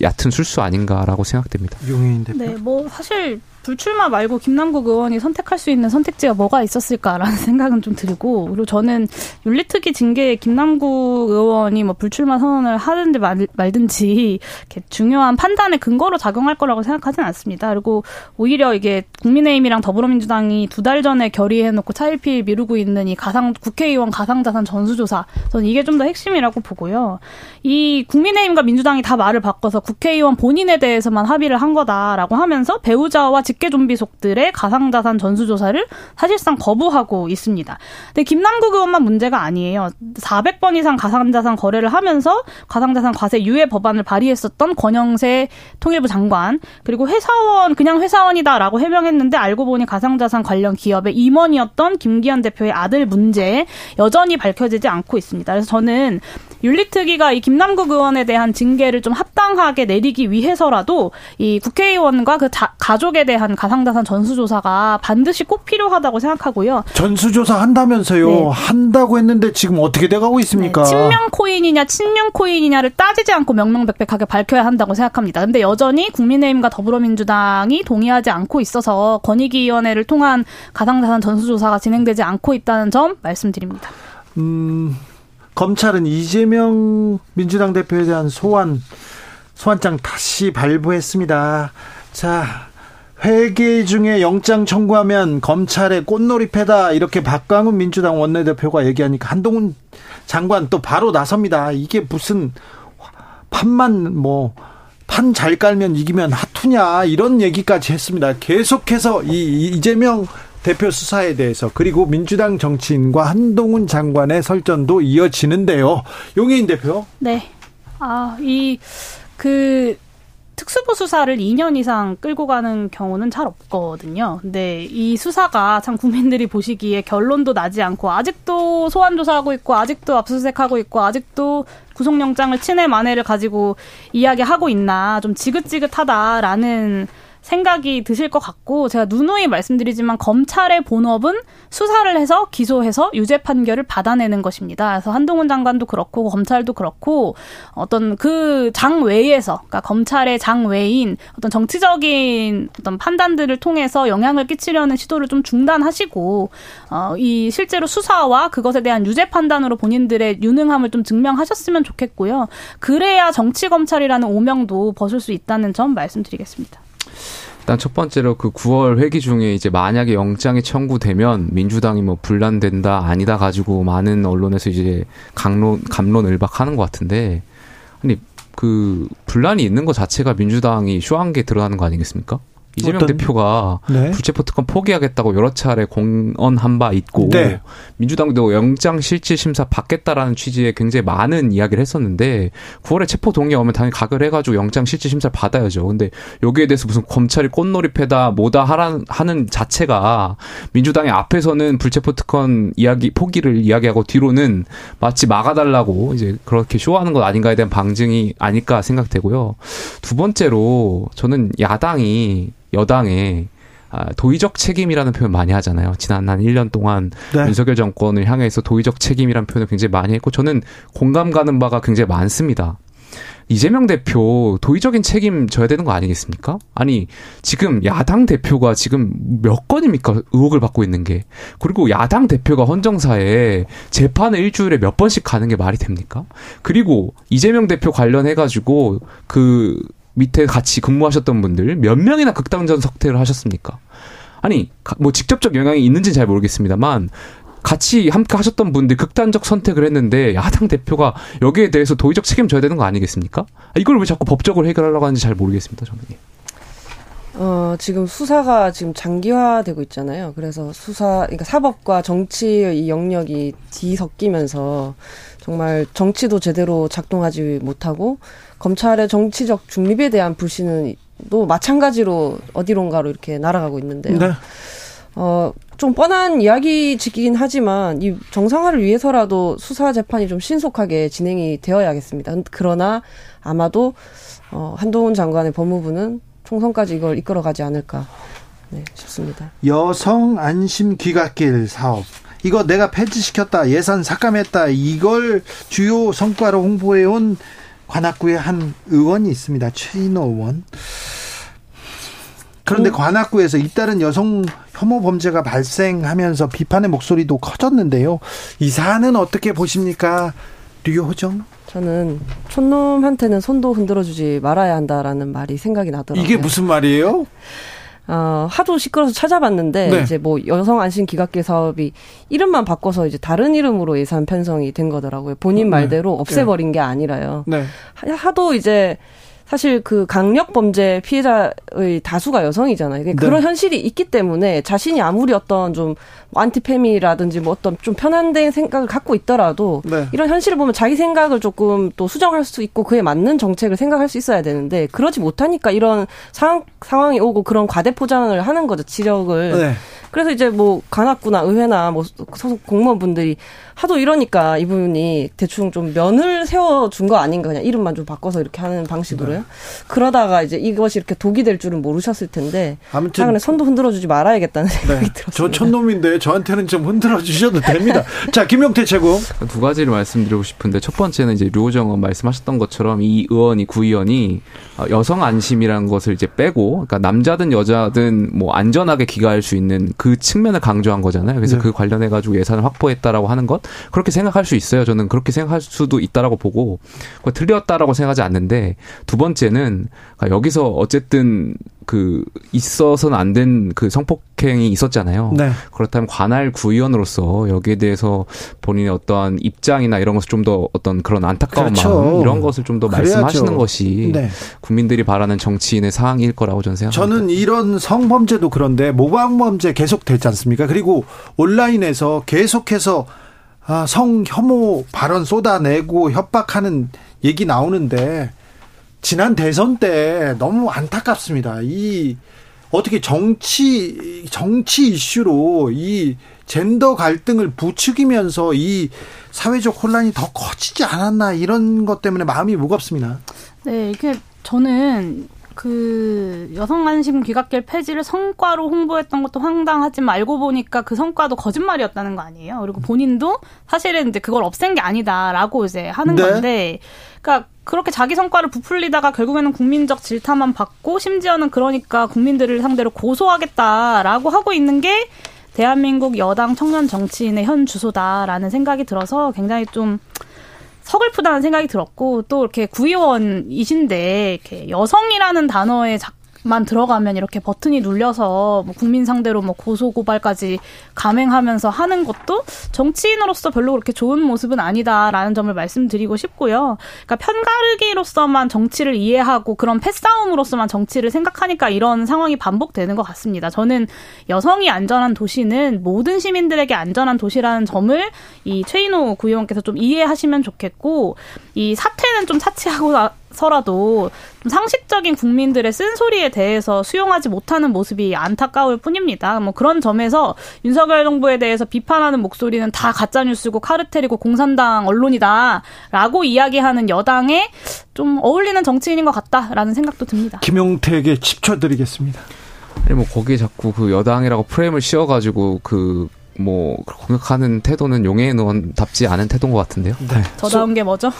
[0.00, 1.76] 얕은 술수 아닌가라고 생각됩니다.
[1.88, 2.38] 용인 대표.
[2.38, 7.94] 네, 뭐 사실 불출마 말고 김남국 의원이 선택할 수 있는 선택지가 뭐가 있었을까라는 생각은 좀
[7.94, 9.08] 들고 그리고 저는
[9.46, 16.56] 윤리특위 징계에 김남국 의원이 뭐 불출마 선언을 하든지 말, 말든지 이렇게 중요한 판단의 근거로 작용할
[16.56, 17.68] 거라고 생각하진 않습니다.
[17.70, 18.04] 그리고
[18.36, 24.64] 오히려 이게 국민의힘이랑 더불어민주당이 두 달 전에 결의해놓고 차일피일 미루고 있는 이 가상 국회의원 가상자산
[24.64, 27.18] 전수조사 저는 이게 좀 더 핵심이라고 보고요.
[27.62, 33.70] 이 국민의힘과 민주당이 다 말을 바꿔서 국회의원 본인에 대해서만 합의를 한 거다라고 하면서 배우자와 직계
[33.70, 35.86] 좀비 속들의 가상자산 전수조사를
[36.16, 37.78] 사실상 거부하고 있습니다.
[38.08, 39.90] 근데 김남국 의원만 문제가 아니에요.
[40.14, 45.48] 400번 이상 가상자산 거래를 하면서 가상자산 과세 유예 법안을 발의했었던 권영세
[45.80, 52.72] 통일부 장관 그리고 회사원 그냥 회사원이다라고 해명했는데 알고 보니 가상자산 관련 기업의 임원이었던 김기현 대표의
[52.72, 53.66] 아들 문제
[53.98, 55.52] 여전히 밝혀지지 않고 있습니다.
[55.52, 56.20] 그래서 저는
[56.64, 63.24] 윤리특위가 이 김남국 의원에 대한 징계를 좀 합당하게 내리기 위해서라도 이 국회의원과 그 자, 가족에
[63.24, 66.84] 대한 가상자산 전수조사가 반드시 꼭 필요하다고 생각하고요.
[66.94, 68.28] 전수조사 한다면서요.
[68.28, 68.48] 네.
[68.52, 70.82] 한다고 했는데 지금 어떻게 돼가고 있습니까?
[70.84, 70.88] 네.
[70.88, 75.40] 친명 코인이냐 친윤 코인이냐를 따지지 않고 명명백백하게 밝혀야 한다고 생각합니다.
[75.40, 83.16] 근데 여전히 국민의힘과 더불어민주당이 동의하지 않고 있어서 권익위원회를 통한 가상자산 전수조사가 진행되지 않고 있다는 점
[83.22, 83.90] 말씀드립니다.
[84.38, 84.96] 음,
[85.54, 88.80] 검찰은 이재명 민주당 대표에 대한 소환
[89.54, 91.72] 소환장 다시 발부했습니다.
[92.12, 92.68] 자,
[93.24, 99.74] 회계 중에 영장 청구하면 검찰에 꽃놀이 패다 이렇게 박광훈 민주당 원내대표가 얘기하니까 한동훈
[100.26, 101.72] 장관 또 바로 나섭니다.
[101.72, 102.52] 이게 무슨
[103.50, 104.54] 판만 뭐
[105.12, 108.34] 판 잘 깔면 이기면 하투냐 이런 얘기까지 했습니다.
[108.40, 110.26] 계속해서 이 이재명
[110.62, 116.02] 대표 수사에 대해서 그리고 민주당 정치인과 한동훈 장관의 설전도 이어지는데요.
[116.38, 117.04] 용혜인 대표.
[117.18, 117.42] 네.
[117.98, 118.78] 아, 이,
[119.36, 119.98] 그,
[120.62, 124.38] 특수부 수사를 2년 이상 끌고 가는 경우는 잘 없거든요.
[124.40, 130.78] 근데 이 수사가 참 국민들이 보시기에 결론도 나지 않고 아직도 소환 조사하고 있고 아직도 압수수색하고
[130.78, 133.74] 있고 아직도 구속영장을 친해 만해를 가지고
[134.12, 137.08] 이야기하고 있나 좀 지긋지긋하다라는
[137.42, 141.40] 생각이 드실 것 같고 제가 누누이 말씀드리지만 검찰의 본업은
[141.70, 144.92] 수사를 해서 기소해서 유죄 판결을 받아내는 것입니다.
[144.92, 147.34] 그래서 한동훈 장관도 그렇고 검찰도 그렇고
[147.72, 154.96] 어떤 그 장 외에서 그러니까 검찰의 장 외인 어떤 정치적인 어떤 판단들을 통해서 영향을 끼치려는
[154.96, 156.50] 시도를 좀 중단하시고
[156.90, 162.48] 어, 이 실제로 수사와 그것에 대한 유죄 판단으로 본인들의 유능함을 좀 증명하셨으면 좋겠고요.
[162.78, 166.80] 그래야 정치 검찰이라는 오명도 벗을 수 있다는 점 말씀드리겠습니다.
[167.62, 173.38] 일단 첫 번째로 그 9월 회기 중에 이제 만약에 영장이 청구되면 민주당이 뭐 분란된다 아니다
[173.38, 175.04] 가지고 많은 언론에서 이제
[175.36, 177.42] 강론 감론 을박하는 것 같은데
[178.02, 178.18] 아니
[178.56, 182.40] 그 분란이 있는 것 자체가 민주당이 쇼한 게 드러나는 거 아니겠습니까?
[182.76, 184.10] 이재명 어떤- 대표가 네.
[184.12, 187.60] 불체포 특권 포기하겠다고 여러 차례 공언한 바 있고 네.
[187.98, 192.50] 민주당도 영장 실질 심사 받겠다라는 취지의 굉장히 많은 이야기를 했었는데
[192.82, 195.86] 9월에 체포 동의 오면 당연히 가결해 가지고 영장 실질 심사를 받아야죠.
[195.86, 196.10] 근데
[196.42, 200.36] 여기에 대해서 무슨 검찰이 꽃놀이패다 뭐다 하라는 하는 자체가
[200.72, 204.64] 민주당의 앞에서는 불체포 특권 이야기 포기를 이야기하고 뒤로는
[204.98, 209.56] 마치 막아달라고 이제 그렇게 쇼하는 것 아닌가에 대한 방증이 아닐까 생각되고요.
[210.00, 213.48] 두 번째로 저는 야당이 여당에
[213.90, 215.92] 아, 도의적 책임이라는 표현 많이 하잖아요.
[215.98, 217.40] 지난 한 1년 동안 네.
[217.40, 220.62] 윤석열 정권을 향해서 도의적 책임이라는 표현을 굉장히 많이 했고 저는
[220.94, 222.78] 공감 가는 바가 굉장히 많습니다.
[223.48, 226.58] 이재명 대표 도의적인 책임 져야 되는 거 아니겠습니까?
[226.74, 227.06] 아니
[227.42, 229.12] 지금 야당 대표가 지금
[229.42, 231.24] 몇 건입니까 의혹을 받고 있는 게
[231.58, 236.24] 그리고 야당 대표가 헌정사에 재판을 일주일에 몇 번씩 가는 게 말이 됩니까?
[236.62, 239.78] 그리고 이재명 대표 관련해 가지고 그
[240.14, 243.78] 밑에 같이 근무하셨던 분들 몇 명이나 극단전 석퇴를 하셨습니까?
[244.40, 247.08] 아니 가- 뭐 직접적 영향이 있는지는 잘 모르겠습니다만
[247.62, 252.76] 같이 함께 하셨던 분들 극단적 선택을 했는데 야당 대표가 여기에 대해서 도의적 책임 져야 되는
[252.76, 253.42] 거 아니겠습니까?
[253.42, 256.00] 아, 이걸 왜 자꾸 법적으로 해결하려고 하는지 잘 모르겠습니다 저는.
[257.34, 257.38] 예.
[257.38, 260.32] 어, 지금 수사가 지금 장기화되고 있잖아요.
[260.34, 264.94] 그래서 수사, 그러니까 사법과 정치의 이 영역이 뒤섞이면서
[265.40, 268.18] 정말 정치도 제대로 작동하지 못하고
[268.58, 270.94] 검찰의 정치적 중립에 대한 불신은
[271.30, 274.18] 또 마찬가지로 어디론가로 이렇게 날아가고 있는데요.
[274.18, 274.30] 네.
[275.14, 282.34] 어, 좀 뻔한 이야기지긴 하지만 이 정상화를 위해서라도 수사 재판이 좀 신속하게 진행이 되어야겠습니다.
[282.50, 283.02] 그러나
[283.42, 283.94] 아마도
[284.50, 286.20] 어, 한동훈 장관의 법무부는
[286.52, 288.06] 총선까지 이걸 이끌어가지 않을까
[288.68, 289.50] 네, 싶습니다.
[289.64, 292.04] 여성 안심 귀갓길 사업.
[292.42, 297.38] 이거 내가 폐지시켰다, 예산 삭감했다, 이걸 주요 성과로 홍보해온
[297.86, 299.70] 관악구의 한 의원이 있습니다.
[299.70, 300.64] 최인호 의원.
[302.64, 308.18] 그런데 관악구에서 잇따른 여성 혐오 범죄가 발생하면서 비판의 목소리도 커졌는데요.
[308.58, 310.34] 이 사안은 어떻게 보십니까?
[310.84, 311.44] 류호정?
[311.66, 316.24] 저는 촌놈한테는 손도 흔들어주지 말아야 한다라는 말이 생각이 나더라고요.
[316.24, 317.26] 이게 무슨 말이에요?
[318.08, 320.02] 어, 하도 시끄러워서 찾아봤는데 네.
[320.02, 321.92] 이제 뭐 여성 안심 기각길 사업이
[322.30, 325.36] 이름만 바꿔서 이제 다른 이름으로 예산 편성이 된 거더라고요.
[325.38, 325.70] 본인 네.
[325.70, 327.44] 말대로 없애버린 게 아니라요.
[327.46, 327.64] 네.
[327.94, 328.98] 하- 하도 이제
[329.52, 333.04] 사실 그 강력 범죄 피해자의 다수가 여성이잖아요.
[333.04, 333.12] 네.
[333.12, 335.94] 그런 현실이 있기 때문에 자신이 아무리 어떤 좀
[336.34, 340.08] 안티페미라든지 뭐 어떤 좀 편한된 생각을 갖고 있더라도 네.
[340.12, 344.16] 이런 현실을 보면 자기 생각을 조금 또 수정할 수 있고 그에 맞는 정책을 생각할 수
[344.16, 349.58] 있어야 되는데 그러지 못하니까 이런 상황 상황이 오고 그런 과대 포장을 하는 거죠 지적을.
[349.58, 349.74] 네.
[350.12, 352.04] 그래서 이제 뭐 관악구나 의회나 뭐
[352.36, 353.36] 소속 공무원분들이
[353.74, 358.84] 하도 이러니까 이분이 대충 좀 면을 세워준 거 아닌가 그냥 이름만 좀 바꿔서 이렇게 하는
[358.84, 359.41] 방식으로요.
[359.42, 359.84] 네.
[359.88, 365.06] 그러다가 이제 이것이 이렇게 독이 될 줄은 모르셨을 텐데 아무튼 최근에 손도 흔들어주지 말아야겠다는 생각이
[365.06, 365.12] 네.
[365.12, 365.32] 들었습니다.
[365.32, 368.04] 저 촌놈인데 저한테는 좀 흔들어 주셔도 됩니다.
[368.32, 369.18] 자, 김용태 최고.
[369.48, 374.42] 두 가지를 말씀드리고 싶은데 첫 번째는 이제 류호정 의원 말씀하셨던 것처럼 이 의원이 구의원이
[374.78, 380.16] 어, 여성 안심이라는 것을 이제 빼고 그러니까 남자든 여자든 뭐 안전하게 귀가할 수 있는 그
[380.16, 381.36] 측면을 강조한 거잖아요.
[381.36, 381.62] 그래서 네.
[381.62, 384.84] 그 관련해 가지고 예산을 확보했다라고 하는 것 그렇게 생각할 수 있어요.
[384.84, 386.78] 저는 그렇게 생각할 수도 있다라고 보고
[387.18, 388.76] 그거 틀렸다라고 생각하지 않는데
[389.06, 391.54] 두 번째 는 그러니까 여기서 어쨌든
[391.84, 395.32] 그 있어서는 안 된 그 성폭행이 있었잖아요.
[395.36, 395.50] 네.
[395.72, 398.24] 그렇다면 관할 구의원으로서 여기에 대해서
[398.60, 401.88] 본인의 어떠한 입장이나 이런 것을 좀 더 어떤 그런 안타까운 그렇죠.
[401.88, 402.88] 마음 이런 것을 좀 더.
[402.88, 404.28] 말씀하시는 것이 네.
[404.60, 407.16] 국민들이 바라는 정치인의 사항일 거라고 저는 생각합니다.
[407.16, 410.66] 저는 이런 성범죄도 그런데 모방범죄 계속 되지 않습니까?
[410.66, 411.04] 그리고
[411.36, 413.06] 온라인에서 계속해서
[413.66, 416.88] 아, 성 혐오 발언 쏟아내고 협박하는
[417.24, 418.30] 얘기 나오는데
[419.02, 421.58] 지난 대선 때 너무 안타깝습니다.
[421.62, 422.16] 이
[422.70, 428.88] 어떻게 정치 정치 이슈로 이 젠더 갈등을 부추기면서 이
[429.30, 433.18] 사회적 혼란이 더 커지지 않았나 이런 것 때문에 마음이 무겁습니다.
[433.64, 440.94] 네, 이렇게 저는 그 여성 안심 귀갓길 폐지를 성과로 홍보했던 것도 황당하지만 알고 보니까 그
[440.94, 442.60] 성과도 거짓말이었다는 거 아니에요.
[442.60, 443.38] 그리고 본인도
[443.68, 446.22] 사실은 이제 그걸 없앤 게 아니다라고 이제 하는 네.
[446.22, 446.78] 건데,
[447.20, 454.52] 그러니까 그렇게 자기 성과를 부풀리다가 결국에는 국민적 질타만 받고 심지어는 그러니까 국민들을 상대로 고소하겠다라고 하고
[454.52, 455.08] 있는 게
[455.54, 459.98] 대한민국 여당 청년 정치인의 현 주소다라는 생각이 들어서 굉장히 좀
[460.82, 466.12] 서글프다는 생각이 들었고 또 이렇게 구의원이신데 이렇게 여성이라는 단어에 자,
[466.44, 470.58] 만 들어가면 이렇게 버튼이 눌려서 뭐 국민 상대로 뭐 고소 고발까지
[470.94, 476.76] 감행하면서 하는 것도 정치인으로서 별로 그렇게 좋은 모습은 아니다라는 점을 말씀드리고 싶고요.
[477.06, 483.50] 그러니까 편가르기로서만 정치를 이해하고 그런 패싸움으로서만 정치를 생각하니까 이런 상황이 반복되는 것 같습니다.
[483.50, 483.86] 저는
[484.28, 488.10] 여성이 안전한 도시는 모든 시민들에게 안전한 도시라는 점을
[488.44, 491.16] 이 최인호 구의원께서 좀 이해하시면 좋겠고
[491.54, 492.92] 이 사태는 좀 차치하고
[493.34, 494.10] 서라도
[494.42, 499.40] 좀 상식적인 국민들의 쓴소리에 대해서 수용하지 못하는 모습이 안타까울 뿐입니다.
[499.40, 507.50] 뭐 그런 점에서 윤석열 정부에 대해서 비판하는 목소리는 다 가짜뉴스고 카르텔이고 공산당 언론이다라고 이야기하는 여당에
[507.94, 510.38] 좀 어울리는 정치인인 것 같다라는 생각도 듭니다.
[510.40, 512.20] 김용태에게 10초 드리겠습니다.
[512.86, 516.08] 아니 뭐 거기에 자꾸 그 여당이라고 프레임을 씌워가지고 그
[516.38, 519.94] 뭐 공격하는 태도는 용해인 의원답지 않은 태도인 것 같은데요.
[520.00, 520.22] 네.
[520.36, 521.10] 저다운 게 뭐죠?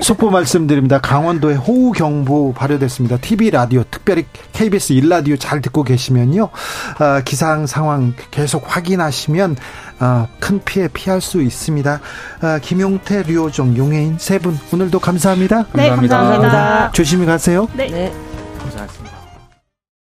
[0.00, 1.00] 속보 말씀드립니다.
[1.00, 3.18] 강원도에 호우 경보 발효됐습니다.
[3.18, 6.44] TV 라디오 특별히 KBS 1 라디오 잘 듣고 계시면요.
[6.44, 9.56] 어, 기상 상황 계속 확인하시면
[10.00, 12.00] 어, 큰 피해 피할 수 있습니다.
[12.42, 15.66] 어, 김용태, 류호정, 용해인 세 분 오늘도 감사합니다.
[15.74, 16.92] 네, 감사합니다.
[16.92, 17.68] 조심히 가세요.
[17.74, 17.86] 네.
[17.88, 18.12] 네.
[18.62, 19.15] 고생하셨습니다.